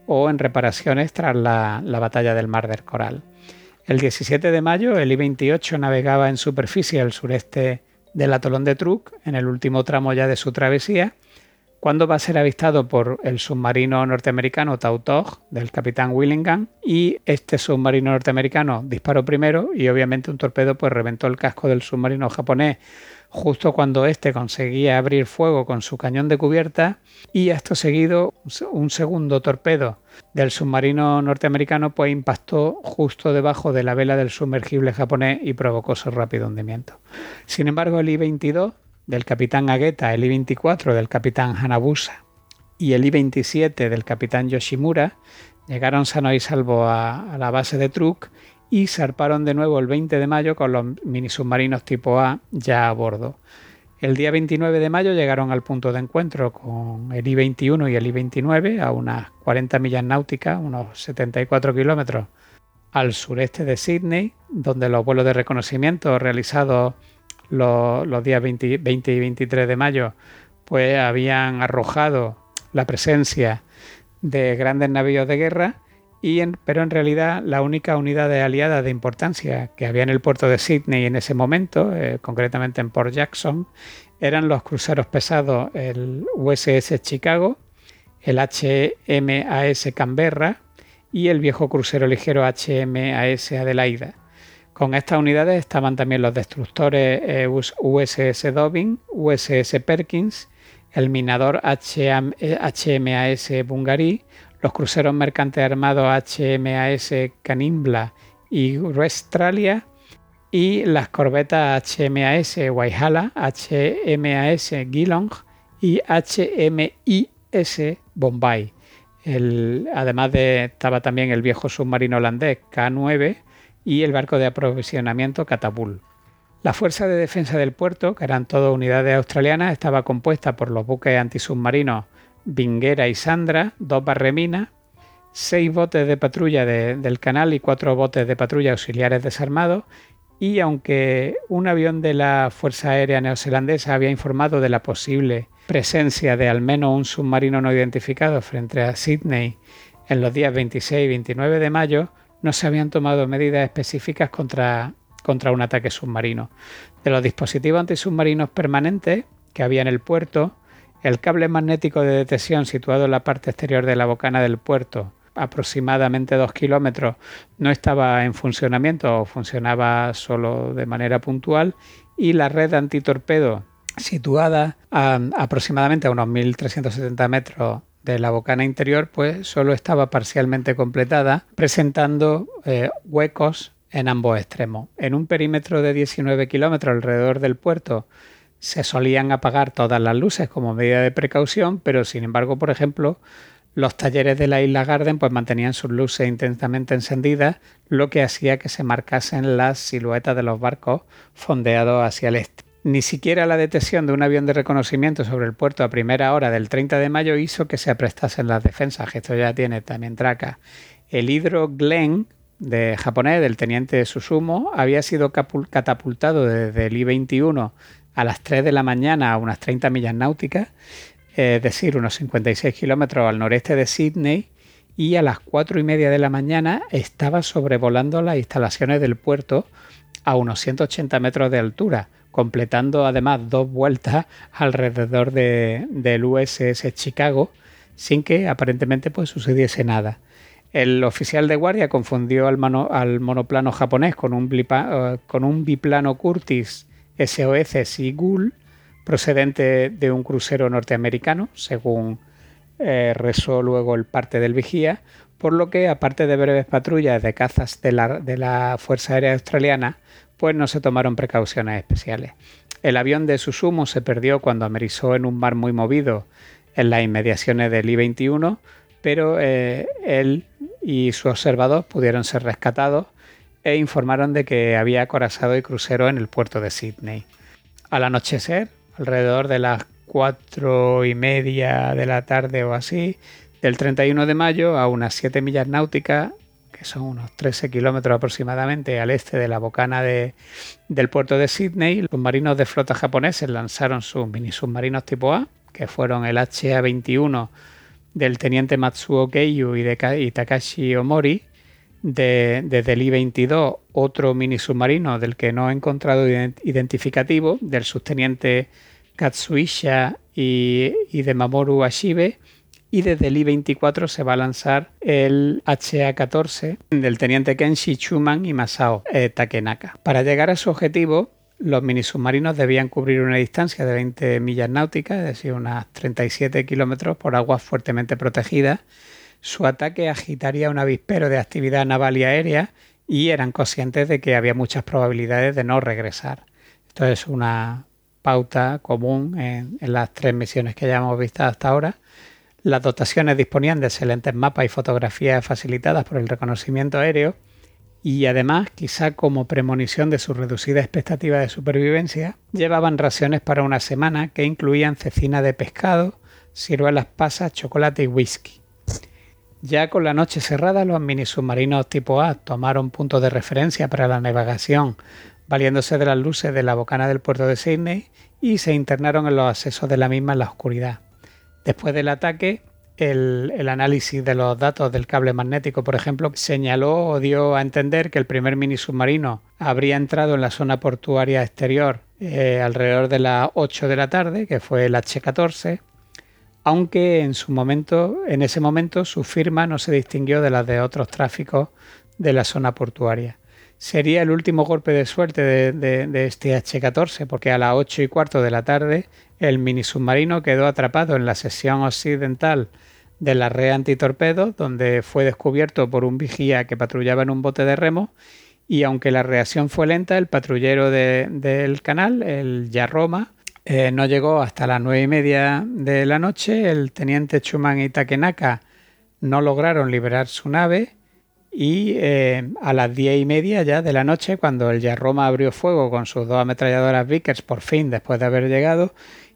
[0.05, 3.23] o en reparaciones tras la, la, batalla del Mar del Coral.
[3.85, 9.13] El 17 de mayo el I-28 navegaba en superficie al sureste del atolón de Truk,
[9.23, 11.15] en el último tramo ya de su travesía,
[11.85, 17.59] cuando va a ser avistado por el submarino norteamericano Tautog del capitán Willingham y este
[17.59, 22.77] submarino norteamericano disparó primero y obviamente un torpedo pues reventó el casco del submarino japonés
[23.29, 26.97] justo cuando éste conseguía abrir fuego con su cañón de cubierta
[27.31, 28.33] y esto seguido
[28.71, 29.99] un segundo torpedo
[30.33, 35.95] del submarino norteamericano pues impactó justo debajo de la vela del sumergible japonés y provocó
[35.95, 36.99] su rápido hundimiento.
[37.45, 38.73] Sin embargo el I-22
[39.07, 42.23] del capitán Ageta, el I-24 del capitán Hanabusa
[42.77, 45.17] y el I-27 del capitán Yoshimura
[45.67, 48.29] llegaron sano y salvo a, la base de Truk
[48.69, 52.93] y zarparon de nuevo el 20 de mayo con los minisubmarinos tipo A ya a
[52.93, 53.37] bordo.
[53.99, 58.07] El día 29 de mayo llegaron al punto de encuentro con el I-21 y el
[58.07, 62.27] I-29 a unas 40 millas náuticas, unos 74 kilómetros
[62.91, 66.93] al sureste de Sydney, donde los vuelos de reconocimiento realizados
[67.49, 70.13] los, días 20, y 23 de mayo,
[70.65, 72.37] pues habían arrojado
[72.73, 73.63] la presencia
[74.21, 75.75] de grandes navíos de guerra,
[76.21, 80.49] y pero en realidad la única unidad aliada de importancia que había en el puerto
[80.49, 83.67] de Sydney en ese momento, eh, concretamente en Port Jackson,
[84.19, 87.57] eran los cruceros pesados, el USS Chicago,
[88.21, 90.61] el HMAS Canberra
[91.11, 94.15] y el viejo crucero ligero HMAS Adelaida.
[94.75, 97.47] Con estas unidades estaban también los destructores
[97.79, 100.49] USS eh, Dobbin, USS Perkins,
[100.91, 104.25] el minador HMAS Bungaree,
[104.59, 108.13] los cruceros mercantes armados HMAS Canimbla
[108.49, 109.87] y Australia
[110.51, 115.29] y las corbetas HMAS Waihala, HMAS Geelong
[115.79, 117.81] y HMIS
[118.13, 118.73] Bombay.
[119.95, 123.44] además de estaba también el viejo submarino holandés K9
[123.85, 126.01] y el barco de aprovisionamiento Catapult.
[126.63, 130.85] La Fuerza de Defensa del Puerto, que eran todas unidades australianas, estaba compuesta por los
[130.85, 132.05] buques antisubmarinos
[132.43, 134.69] Vinguera y Sandra, dos barreminas,
[135.31, 139.83] seis botes de patrulla del canal y cuatro botes de patrulla auxiliares desarmados
[140.39, 146.37] y aunque un avión de la Fuerza Aérea Neozelandesa había informado de la posible presencia
[146.37, 149.57] de al menos un submarino no identificado frente a Sydney
[150.07, 152.09] en los días 26 y 29 de mayo,
[152.41, 154.93] no se habían tomado medidas específicas contra,
[155.23, 156.49] contra un ataque submarino.
[157.03, 160.55] De los dispositivos antisubmarinos permanentes que había en el puerto,
[161.03, 165.13] el cable magnético de detección situado en la parte exterior de la bocana del puerto,
[165.35, 167.15] aproximadamente dos kilómetros,
[167.57, 171.75] no estaba en funcionamiento o funcionaba solo de manera puntual
[172.17, 173.63] y la red antitorpedo
[173.97, 180.75] situada a, aproximadamente a unos 1.370 metros de la bocana interior, pues solo estaba parcialmente
[180.75, 184.89] completada, presentando eh, huecos en ambos extremos.
[184.97, 188.07] En un perímetro de 19 kilómetros alrededor del puerto
[188.59, 193.19] se solían apagar todas las luces como medida de precaución, pero sin embargo, por ejemplo,
[193.73, 198.59] los talleres de la isla Garden pues mantenían sus luces intensamente encendidas, lo que hacía
[198.59, 201.01] que se marcasen las siluetas de los barcos
[201.33, 202.64] fondeados hacia el este.
[202.85, 206.51] Ni siquiera la detección de un avión de reconocimiento sobre el puerto a primera hora
[206.51, 210.15] del 30 de mayo hizo que se aprestasen las defensas, que esto ya tiene también
[210.15, 210.59] traca.
[211.09, 212.27] El hidro Glen
[212.59, 217.71] de japonés del teniente Susumo había sido catapultado desde el I-21
[218.13, 220.67] a las 3 de la mañana a unas 30 millas náuticas
[221.35, 224.49] es decir, unos 56 kilómetros al noreste de Sydney,
[224.97, 229.67] y a las 4 y media de la mañana estaba sobrevolando las instalaciones del puerto
[230.25, 237.51] a unos 180 metros de altura, completando además dos vueltas alrededor de, del USS Chicago,
[237.95, 240.17] sin que aparentemente pues, sucediese nada.
[240.73, 242.59] El oficial de guardia confundió al,
[242.91, 248.53] al monoplano japonés con un, eh, con un biplano Curtis SOS Seagull
[249.05, 252.19] procedente de un crucero norteamericano, según
[252.79, 254.99] eh, rezó luego el parte del vigía,
[255.45, 259.33] por lo que, aparte de breves patrullas de cazas de la, de la Fuerza Aérea
[259.33, 259.99] Australiana,
[260.37, 262.31] pues no se tomaron precauciones especiales.
[262.81, 266.25] El avión de Susumu se perdió cuando amerizó en un mar muy movido
[266.75, 268.57] en las inmediaciones del I-21,
[269.03, 270.45] pero eh, él
[270.81, 273.05] y su observador pudieron ser rescatados
[273.63, 277.23] e informaron de que había acorazado el crucero en el puerto de Sydney.
[277.91, 283.19] Al anochecer, alrededor de las cuatro y media de la tarde o así,
[283.65, 286.33] del 31 de mayo a unas 7 millas náuticas,
[286.71, 290.35] que son unos 13 kilómetros aproximadamente al este de la bocana de,
[290.87, 295.47] del puerto de Sydney, los marinos de flota japoneses lanzaron sus mini submarinos tipo A,
[295.73, 297.49] que fueron el HA-21
[298.13, 301.41] del teniente Matsuo Keiyu y, de, y Takashi Omori,
[302.03, 308.67] de, desde el I-22 otro mini submarino del que no he encontrado identificativo, del subteniente
[309.15, 312.37] Katsuisha y, de Mamoru Ashibe.
[312.95, 318.53] Y desde el I-24 se va a lanzar el HA-14 del teniente Kenshi Chuman y
[318.53, 319.99] Masao eh, Takenaka.
[320.01, 324.69] Para llegar a su objetivo, los mini submarinos debían cubrir una distancia de 20 millas
[324.69, 328.79] náuticas, es decir, unas 37 kilómetros por aguas fuertemente protegidas
[329.45, 332.73] su ataque agitaría un avispero de actividad naval y aérea
[333.07, 336.45] y eran conscientes de que había muchas probabilidades de no regresar.
[336.87, 337.85] Esto es una
[338.23, 341.97] pauta común en, las tres misiones que ya hemos visto hasta ahora.
[342.65, 347.35] Las dotaciones disponían de excelentes mapas y fotografías facilitadas por el reconocimiento aéreo
[348.01, 353.79] y además, quizá como premonición de su reducida expectativa de supervivencia, llevaban raciones para una
[353.79, 356.19] semana que incluían cecina de pescado,
[356.55, 358.61] ciruelas pasas, chocolate y whisky.
[359.61, 364.07] Ya con la noche cerrada, los mini submarinos tipo A tomaron puntos de referencia para
[364.07, 364.97] la navegación,
[365.47, 368.07] valiéndose de las luces de la bocana del puerto de Sydney
[368.41, 371.04] y se internaron en los accesos de la misma en la oscuridad.
[371.65, 372.61] Después del ataque,
[372.97, 378.11] el, análisis de los datos del cable magnético, por ejemplo, señaló o dio a entender
[378.11, 383.19] que el primer mini submarino habría entrado en la zona portuaria exterior eh, alrededor de
[383.19, 385.81] las 8 de la tarde, que fue el H-14,
[386.63, 390.81] aunque en su momento, en ese momento, su firma no se distinguió de las de
[390.81, 391.69] otros tráficos
[392.17, 393.37] de la zona portuaria.
[393.77, 395.41] Sería el último golpe de suerte
[395.73, 399.09] de, este H-14, porque a las 8 y cuarto de la tarde
[399.39, 402.69] el mini submarino quedó atrapado en la sección occidental
[403.19, 407.65] de la red antitorpedo, donde fue descubierto por un vigía que patrullaba en un bote
[407.65, 408.13] de remo,
[408.67, 413.33] y aunque la reacción fue lenta, el patrullero del canal, el Yarroma,
[413.63, 416.69] eh, no llegó hasta las nueve y media de la noche.
[416.69, 418.61] El teniente Chuman y Takenaka
[419.21, 420.95] no lograron liberar su nave
[421.51, 425.51] y eh, a las diez y media ya de la noche, cuando el Yarroma abrió
[425.51, 428.93] fuego con sus dos ametralladoras Vickers por fin después de haber llegado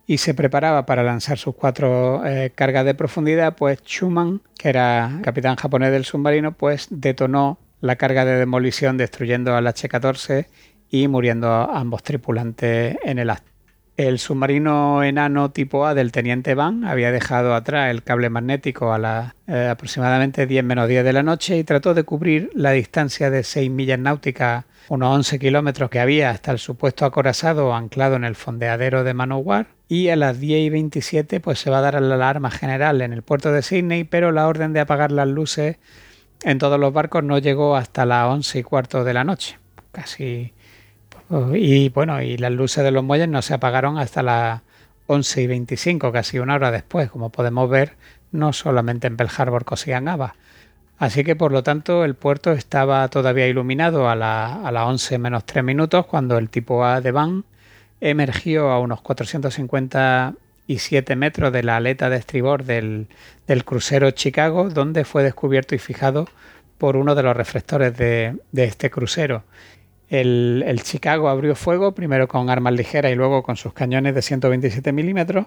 [0.09, 5.19] y se preparaba para lanzar sus cuatro eh, cargas de profundidad, pues Chuman, que era
[5.21, 10.47] capitán japonés del submarino, pues detonó la carga de demolición destruyendo al H-14
[10.89, 13.51] y muriendo ambos tripulantes en el acto.
[13.97, 18.97] El submarino enano tipo A del teniente Van había dejado atrás el cable magnético a
[18.97, 23.29] las eh, aproximadamente 10 menos 10 de la noche y trató de cubrir la distancia
[23.29, 28.23] de 6 millas náuticas, unos 11 kilómetros que había hasta el supuesto acorazado anclado en
[28.23, 29.78] el fondeadero de Manowar.
[29.89, 33.11] Y a las 10 y 27 pues se va a dar la alarma general en
[33.11, 35.77] el puerto de Sydney, pero la orden de apagar las luces
[36.43, 39.57] en todos los barcos no llegó hasta las 11 y cuarto de la noche.
[39.91, 40.53] Casi
[41.53, 44.61] y bueno, y las luces de los muelles no se apagaron hasta las
[45.07, 47.97] 11 y 25, casi una hora después, como podemos ver,
[48.31, 50.33] no solamente en Pearl Harbor cosían habas.
[50.97, 55.63] Así que por lo tanto el puerto estaba todavía iluminado a, las 11 menos 3
[55.63, 57.45] minutos cuando el tipo A de Van
[58.01, 63.07] emergió a unos 457 metros de la aleta de estribor del,
[63.65, 66.27] crucero Chicago, donde fue descubierto y fijado
[66.77, 69.43] por uno de los reflectores de este crucero.
[70.09, 74.91] El, Chicago abrió fuego, primero con armas ligeras y luego con sus cañones de 127
[74.91, 75.45] milímetros.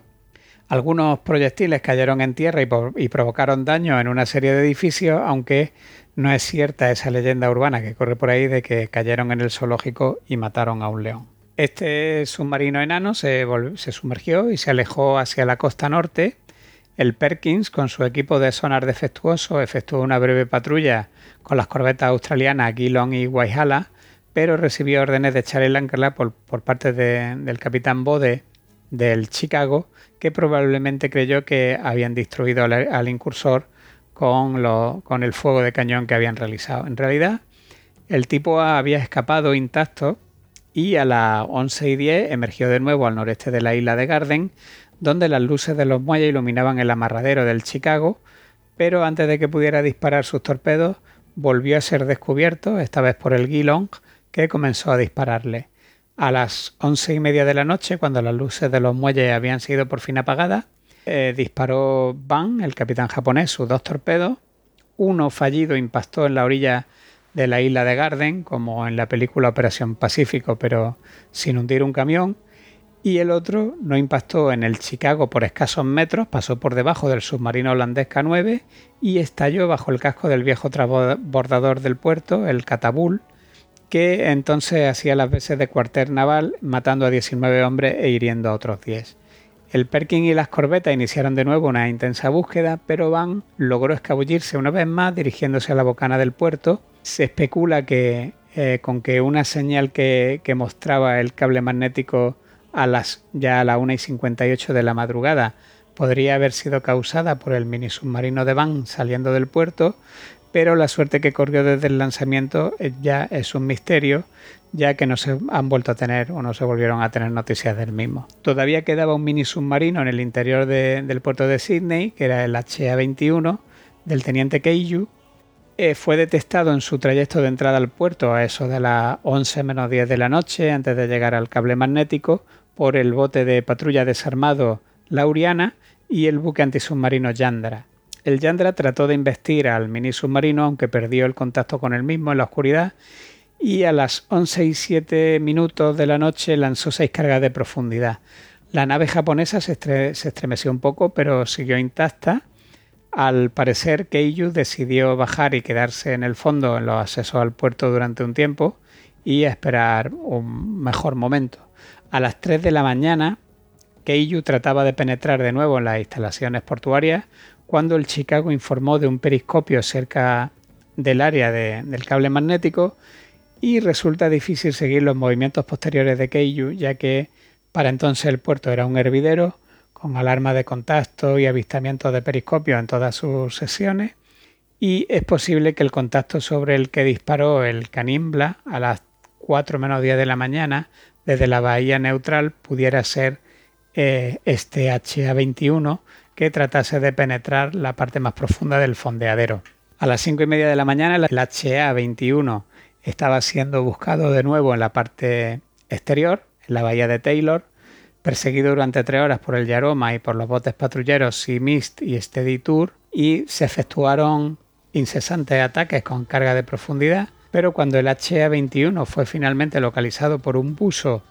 [0.68, 5.72] Algunos proyectiles cayeron en tierra y, provocaron daño en una serie de edificios, aunque
[6.14, 9.50] no es cierta esa leyenda urbana que corre por ahí de que cayeron en el
[9.50, 11.26] zoológico y mataron a un león.
[11.56, 13.46] Este submarino enano se,
[13.76, 16.36] se sumergió y se alejó hacia la costa norte.
[16.96, 21.08] El Perkins, con su equipo de sonar defectuoso, efectuó una breve patrulla
[21.42, 23.90] con las corbetas australianas Geelong y Waihala
[24.32, 26.32] pero recibió órdenes de echar el ancla por,
[26.62, 28.42] parte del capitán Bode
[28.90, 29.88] del Chicago,
[30.18, 33.66] que probablemente creyó que habían destruido al, incursor
[34.14, 34.62] con,
[35.02, 36.86] con el fuego de cañón que habían realizado.
[36.86, 37.40] En realidad,
[38.08, 40.18] el tipo había escapado intacto
[40.74, 44.06] y a las 11 y 10 emergió de nuevo al noreste de la isla de
[44.06, 44.50] Garden,
[45.00, 48.20] donde las luces de los muelles iluminaban el amarradero del Chicago,
[48.76, 50.96] pero antes de que pudiera disparar sus torpedos,
[51.34, 53.88] volvió a ser descubierto, esta vez por el Geelong,
[54.30, 55.68] que comenzó a dispararle.
[56.16, 59.60] A las once y media de la noche, cuando las luces de los muelles habían
[59.60, 60.66] sido por fin apagadas,
[61.04, 64.38] eh, disparó Van, el capitán japonés, sus dos torpedos.
[64.96, 66.86] Uno fallido impactó en la orilla
[67.34, 70.96] de la isla de Garden, como en la película Operación Pacífico, pero
[71.30, 72.36] sin hundir un camión.
[73.04, 77.20] Y el otro no impactó en el Chicago por escasos metros, pasó por debajo del
[77.20, 78.62] submarino holandés K9
[79.00, 83.22] y estalló bajo el casco del viejo transbordador del puerto, el Catabul,
[83.88, 88.54] que entonces hacía las veces de cuartel naval, matando a 19 hombres e hiriendo a
[88.54, 89.16] otros 10.
[89.72, 94.58] El Perkin y las corbetas iniciaron de nuevo una intensa búsqueda, pero Van logró escabullirse
[94.58, 96.82] una vez más dirigiéndose a la bocana del puerto.
[97.02, 102.36] Se especula que eh, con que una señal que, mostraba el cable magnético
[102.74, 105.54] a las ya a las 1 y 58 de la madrugada
[105.94, 109.96] podría haber sido causada por el mini submarino de Van saliendo del puerto,
[110.52, 114.24] pero la suerte que corrió desde el lanzamiento eh, ya es un misterio,
[114.72, 117.74] ya que no se han vuelto a tener o no se volvieron a tener noticias
[117.74, 118.28] del mismo.
[118.42, 122.54] Todavía quedaba un mini submarino en el interior del puerto de Sydney, que era el
[122.54, 123.60] HA-21
[124.04, 125.08] del teniente Keiyu.
[125.84, 129.64] Eh, fue detectado en su trayecto de entrada al puerto a eso de las 11
[129.64, 132.44] menos 10 de la noche, antes de llegar al cable magnético,
[132.76, 135.74] por el bote de patrulla desarmado Lauriana
[136.08, 137.86] y el buque antisubmarino Yandra.
[138.22, 142.30] El Yandra trató de investir al mini submarino, aunque perdió el contacto con el mismo
[142.30, 142.92] en la oscuridad,
[143.58, 148.20] y a las 11 y 7 minutos de la noche lanzó seis cargas de profundidad.
[148.70, 152.42] La nave japonesa se, estremeció un poco, pero siguió intacta.
[153.12, 157.90] Al parecer, Keiyu decidió bajar y quedarse en el fondo en los accesos al puerto
[157.90, 158.78] durante un tiempo
[159.22, 161.58] y esperar un mejor momento.
[162.10, 163.38] A las 3 de la mañana,
[164.04, 167.26] Keiyu trataba de penetrar de nuevo en las instalaciones portuarias
[167.66, 170.50] cuando el Chicago informó de un periscopio cerca
[170.96, 172.96] del área del cable magnético
[173.60, 177.28] y resulta difícil seguir los movimientos posteriores de Keiyu ya que
[177.72, 179.56] para entonces el puerto era un hervidero
[180.02, 184.16] con alarma de contacto y avistamiento de periscopio en todas sus sesiones
[184.80, 189.04] y es posible que el contacto sobre el que disparó el Canimbla a las
[189.38, 190.90] 4 menos 10 de la mañana
[191.24, 193.38] desde la bahía neutral pudiera ser
[193.94, 196.00] eh, este HA-21
[196.34, 199.62] que tratase de penetrar la parte más profunda del fondeadero.
[200.00, 202.64] A las cinco y media de la mañana el HA-21
[203.04, 207.66] estaba siendo buscado de nuevo en la parte exterior, en la bahía de Taylor,
[208.22, 212.20] perseguido durante tres horas por el Yaroma y por los botes patrulleros Sea Mist y
[212.20, 214.58] Steady Tour, y se efectuaron
[214.92, 220.74] incesantes ataques con carga de profundidad, pero cuando el HA-21 fue finalmente localizado por un
[220.74, 221.22] buzo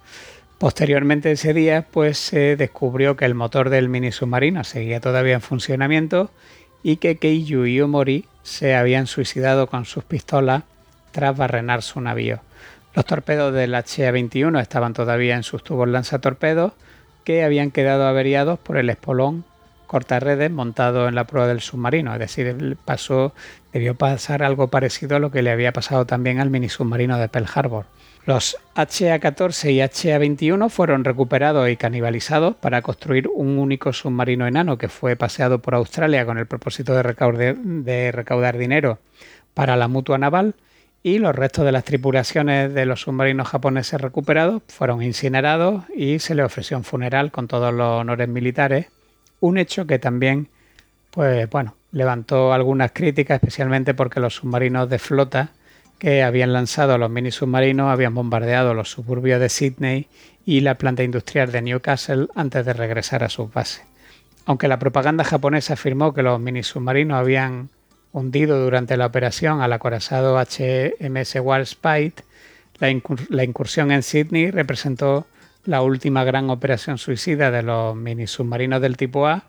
[0.61, 5.41] Posteriormente ese día, pues se descubrió que el motor del mini submarino seguía todavía en
[5.41, 6.29] funcionamiento
[6.83, 10.61] y que Keiyu y Omori se habían suicidado con sus pistolas
[11.09, 12.41] tras barrenar su navío.
[12.93, 16.73] Los torpedos del HA-21 estaban todavía en sus tubos lanzatorpedos
[17.23, 19.45] que habían quedado averiados por el espolón
[19.91, 22.13] cortarredes montado en la proa del submarino.
[22.13, 23.33] Es decir, pasó,
[23.73, 27.27] debió pasar algo parecido a lo que le había pasado también al mini submarino de
[27.27, 27.85] Pearl Harbor.
[28.25, 34.87] Los HA-14 y HA-21 fueron recuperados y canibalizados para construir un único submarino enano que
[34.87, 38.99] fue paseado por Australia con el propósito de recaudar, de recaudar dinero
[39.53, 40.55] para la mutua naval
[41.03, 46.35] y los restos de las tripulaciones de los submarinos japoneses recuperados fueron incinerados y se
[46.35, 48.87] le ofreció un funeral con todos los honores militares,
[49.39, 50.49] un hecho que también
[51.11, 55.49] pues bueno, levantó algunas críticas, especialmente porque los submarinos de flota
[55.99, 60.07] que habían lanzado los mini submarinos habían bombardeado los suburbios de Sydney
[60.45, 63.83] y la planta industrial de Newcastle antes de regresar a su base.
[64.45, 67.69] Aunque la propaganda japonesa afirmó que los mini submarinos habían
[68.13, 72.23] hundido durante la operación al acorazado HMS Warspite,
[72.79, 75.27] la, incursión en Sydney representó
[75.65, 79.43] la última gran operación suicida de los mini submarinos del tipo A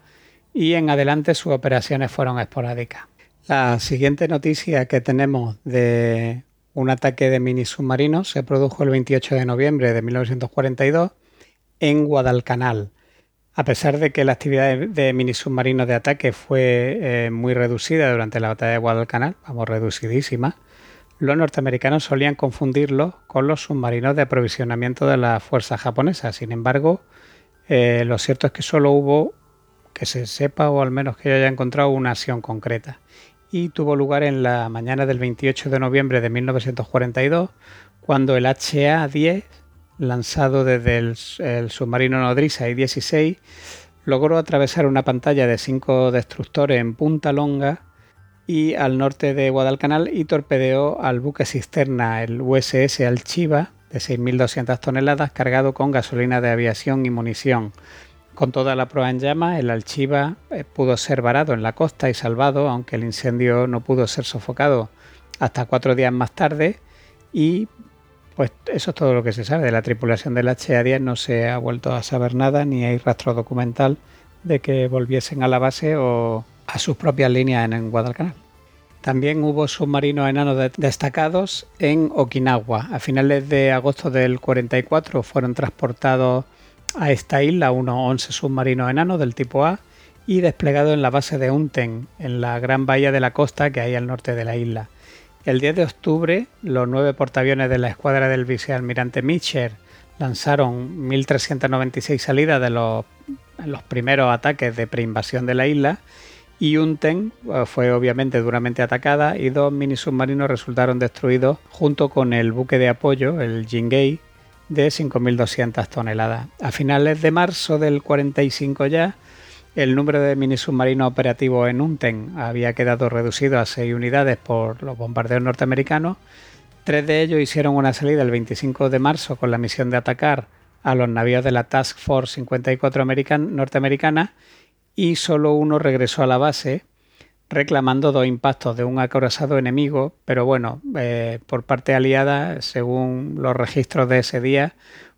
[0.53, 3.05] y en adelante sus operaciones fueron esporádicas.
[3.49, 6.45] La siguiente noticia que tenemos de
[6.75, 11.13] un ataque de mini submarinos se produjo el 28 de noviembre de 1942
[11.81, 12.91] en Guadalcanal.
[13.55, 18.11] A pesar de que la actividad de, mini submarinos de ataque fue eh, muy reducida
[18.11, 20.57] durante la batalla de Guadalcanal, vamos, reducidísima,
[21.19, 26.37] los norteamericanos solían confundirlo con los submarinos de aprovisionamiento de las fuerzas japonesas.
[26.37, 27.03] Sin embargo,
[27.69, 29.35] eh, lo cierto es que solo hubo,
[29.93, 33.01] que se sepa o al menos que yo haya encontrado, una acción concreta
[33.53, 37.51] y tuvo lugar en la mañana del 28 de noviembre de 1942,
[38.01, 39.45] cuando el HA-10,
[40.03, 43.39] lanzado desde el, submarino nodriza I-16,
[44.05, 47.83] logró atravesar una pantalla de cinco destructores en Punta Longa
[48.47, 54.81] y al norte de Guadalcanal y torpedeó al buque cisterna, el USS Alchiva, de 6.200
[54.81, 57.73] toneladas, cargado con gasolina de aviación y munición
[58.35, 62.09] con toda la proa en llamas, el Alchiva eh, pudo ser varado en la costa
[62.09, 64.89] y salvado, aunque el incendio no pudo ser sofocado
[65.39, 66.81] hasta cuatro días más tarde.
[67.33, 67.69] Y
[68.37, 71.01] pues eso es todo lo que se sabe de la tripulación del HA-10.
[71.01, 73.99] No se ha vuelto a saber nada, ni hay rastro documental
[74.43, 78.35] de que volviesen a la base o a sus propias líneas en, Guadalcanal.
[79.01, 82.89] También hubo submarinos enanos destacados en Okinawa.
[82.93, 86.45] A finales de agosto del 44 fueron transportados
[86.95, 89.81] a esta isla unos 11 submarinos enanos del tipo A
[90.27, 93.81] y desplegado en la base de Unten, en la gran bahía de la costa que
[93.81, 94.89] hay al norte de la isla.
[95.45, 99.73] El 10 de octubre, los nueve portaaviones de la escuadra del vicealmirante Mitchell
[100.19, 103.05] lanzaron 1.396 salidas de los,
[103.65, 105.99] los primeros ataques de preinvasión de la isla
[106.61, 112.33] y Unten eh, fue obviamente duramente atacada y dos mini submarinos resultaron destruidos junto con
[112.33, 114.21] el buque de apoyo, el Jingei,
[114.69, 116.47] de 5.200 toneladas.
[116.63, 119.17] A finales de marzo del 45 ya,
[119.75, 124.83] el número de mini submarinos operativos en Unten había quedado reducido a 6 unidades por
[124.83, 126.19] los bombardeos norteamericanos.
[126.85, 130.49] Tres de ellos hicieron una salida el 25 de marzo con la misión de atacar
[130.83, 133.05] a los navíos de la Task Force 54
[133.39, 134.35] norteamericana
[134.95, 136.85] y solo uno regresó a la base
[137.49, 143.55] reclamando dos impactos de un acorazado enemigo, pero bueno, eh, por parte aliada, según los
[143.55, 144.75] registros de ese día,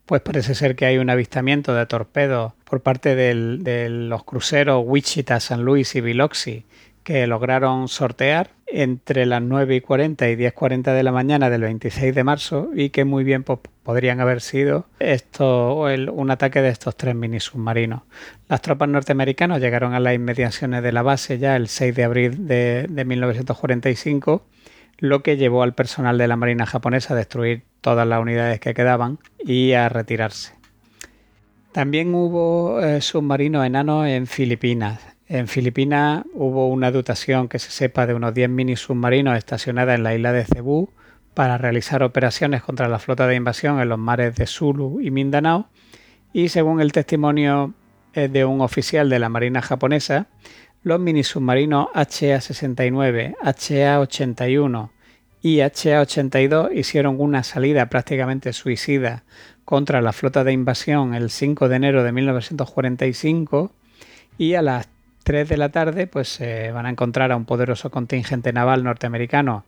[0.07, 5.41] pues parece ser que hay un avistamiento de torpedos por parte de los cruceros Wichita,
[5.41, 6.65] San Luis y Biloxi
[7.05, 12.15] que lograron sortear entre las 9 y 40 y 10.40 de la mañana del 26
[12.15, 16.71] de marzo y que muy bien pues, podrían haber sido esto, el, un ataque de
[16.71, 18.03] estos tres mini submarinos.
[18.49, 22.49] Las tropas norteamericanas llegaron a las inmediaciones de la base ya el 6 de abril
[22.49, 24.43] de, de 1945,
[24.99, 28.75] lo que llevó al personal de la Marina japonesa a destruir todas las unidades que
[28.75, 30.55] quedaban y a retirarse.
[31.73, 35.01] También hubo eh, submarinos enanos en Filipinas.
[35.27, 40.05] En Filipinas hubo una dotación que se sepa de unos 10 mini submarinos estacionadas en
[40.05, 40.91] la isla de Cebú
[41.35, 45.69] para realizar operaciones contra la flota de invasión en los mares de Sulu y Mindanao
[46.33, 47.75] y según el testimonio
[48.13, 50.29] eh, de un oficial de la Marina japonesa,
[50.85, 54.91] los mini submarinos HA-69, HA-81
[55.41, 59.25] y HA-82 hicieron una salida prácticamente suicida
[59.65, 63.73] contra la flota de invasión el 5 de enero de 1945
[64.37, 64.89] y a las
[65.23, 69.65] 3 de la tarde, pues se van a encontrar a un poderoso contingente naval norteamericano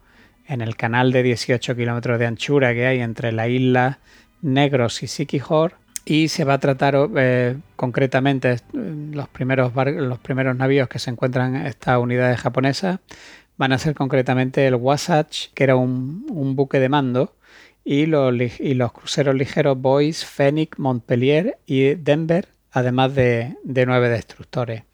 [0.46, 4.00] en el canal de 18 kilómetros de anchura que hay entre la isla
[4.42, 5.76] Negros y Sikihor
[6.08, 11.56] y se va a tratar eh, concretamente los primeros, los primeros navíos que se encuentran
[11.56, 13.00] en estas unidades japonesas
[13.56, 17.34] van a ser concretamente el Wasatch, que era un, buque de mando,
[17.84, 24.08] y los, y los cruceros ligeros Boys, Phoenix, Montpellier y Denver, además de, de nueve
[24.08, 24.84] destructores.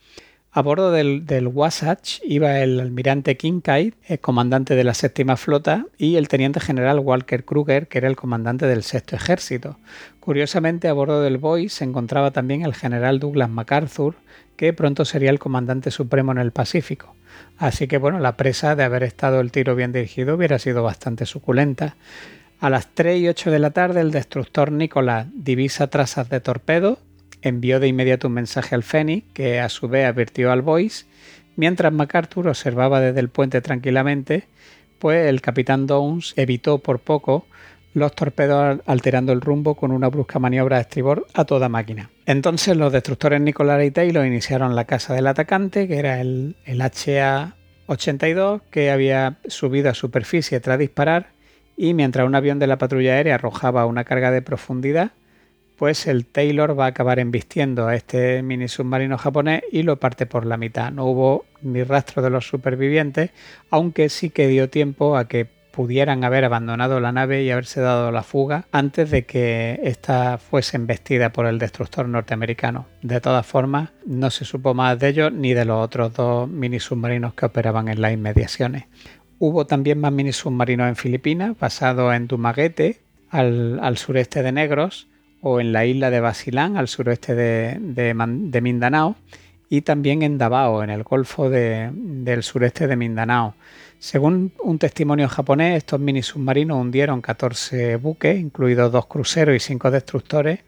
[0.54, 6.28] A bordo del, Wasatch iba el almirante Kincaid, comandante de la séptima flota, y el
[6.28, 9.78] teniente general Walker Kruger, que era el comandante del sexto ejército.
[10.20, 14.14] Curiosamente, a bordo del Boy se encontraba también el general Douglas MacArthur,
[14.56, 17.16] que pronto sería el comandante supremo en el Pacífico.
[17.56, 21.24] Así que bueno, la presa de haber estado el tiro bien dirigido hubiera sido bastante
[21.24, 21.96] suculenta.
[22.60, 26.98] A las 3 y 8 de la tarde, el destructor Nicolás divisa trazas de torpedo
[27.42, 31.04] envió de inmediato un mensaje al Fenix, que a su vez advirtió al Boyce,
[31.56, 34.44] mientras MacArthur observaba desde el puente tranquilamente,
[34.98, 37.46] pues el capitán Downs evitó por poco
[37.94, 42.10] los torpedos alterando el rumbo con una brusca maniobra de estribor a toda máquina.
[42.24, 46.80] Entonces los destructores Nicolás y Taylor iniciaron la casa del atacante, que era el, el
[46.80, 51.30] HA-82, que había subido a superficie tras disparar,
[51.76, 55.12] y mientras un avión de la patrulla aérea arrojaba una carga de profundidad,
[55.82, 60.26] pues el Taylor va a acabar embistiendo a este mini submarino japonés y lo parte
[60.26, 60.92] por la mitad.
[60.92, 63.30] No hubo ni rastro de los supervivientes,
[63.68, 68.12] aunque sí que dio tiempo a que pudieran haber abandonado la nave y haberse dado
[68.12, 72.86] la fuga antes de que ésta fuese embestida por el destructor norteamericano.
[73.02, 76.78] De todas formas, no se supo más de ellos ni de los otros dos mini
[76.78, 78.84] submarinos que operaban en las inmediaciones.
[79.40, 85.08] Hubo también más mini submarinos en Filipinas, basados en Dumaguete, al, al sureste de Negros,
[85.42, 89.16] o en la isla de Basilán, al suroeste de, Mindanao,
[89.68, 93.54] y también en Davao, en el Golfo del sureste de Mindanao.
[93.98, 99.90] Según un testimonio japonés, estos mini submarinos hundieron 14 buques, incluidos dos cruceros y cinco
[99.90, 100.60] destructores,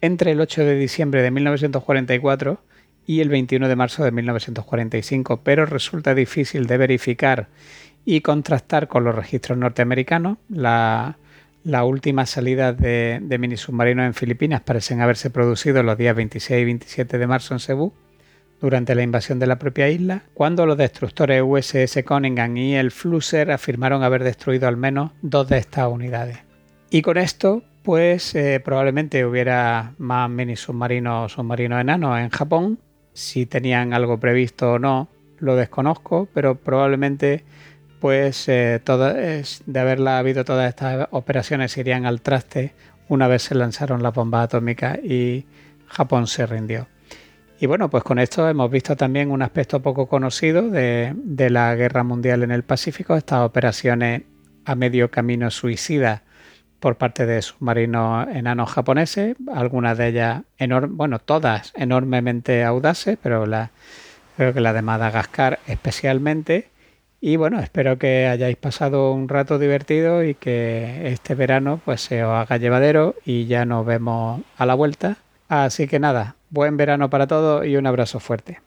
[0.00, 2.60] entre el 8 de diciembre de 1944
[3.06, 7.48] y el 21 de marzo de 1945, pero resulta difícil de verificar
[8.04, 10.38] y contrastar con los registros norteamericanos.
[10.48, 11.18] La,
[11.64, 16.64] las últimas salidas de, mini submarinos en Filipinas parecen haberse producido los días 26 y
[16.64, 17.92] 27 de marzo en Cebú,
[18.60, 23.50] durante la invasión de la propia isla, cuando los destructores USS Cunningham y el Flusser
[23.50, 26.38] afirmaron haber destruido al menos dos de estas unidades.
[26.90, 32.78] Y con esto, pues eh, probablemente hubiera más mini submarinos submarinos enanos en Japón.
[33.12, 37.44] Si tenían algo previsto o no, lo desconozco, pero probablemente
[38.00, 38.80] pues de
[39.74, 42.74] haberla habido todas estas operaciones irían al traste
[43.08, 45.46] una vez se lanzaron las bombas atómicas y
[45.86, 46.86] Japón se rindió.
[47.60, 51.14] Y bueno, pues con esto hemos visto también un aspecto poco conocido de,
[51.50, 54.22] la guerra mundial en el Pacífico, estas operaciones
[54.64, 56.22] a medio camino suicidas
[56.78, 60.42] por parte de submarinos enanos japoneses, algunas de ellas,
[60.90, 63.44] bueno, todas enormemente audaces, pero
[64.36, 66.68] creo que la de Madagascar especialmente,
[67.20, 72.22] y bueno, espero que hayáis pasado un rato divertido y que este verano pues se
[72.22, 75.16] os haga llevadero y ya nos vemos a la vuelta.
[75.48, 78.60] Así que nada, buen verano para todos y un abrazo fuerte.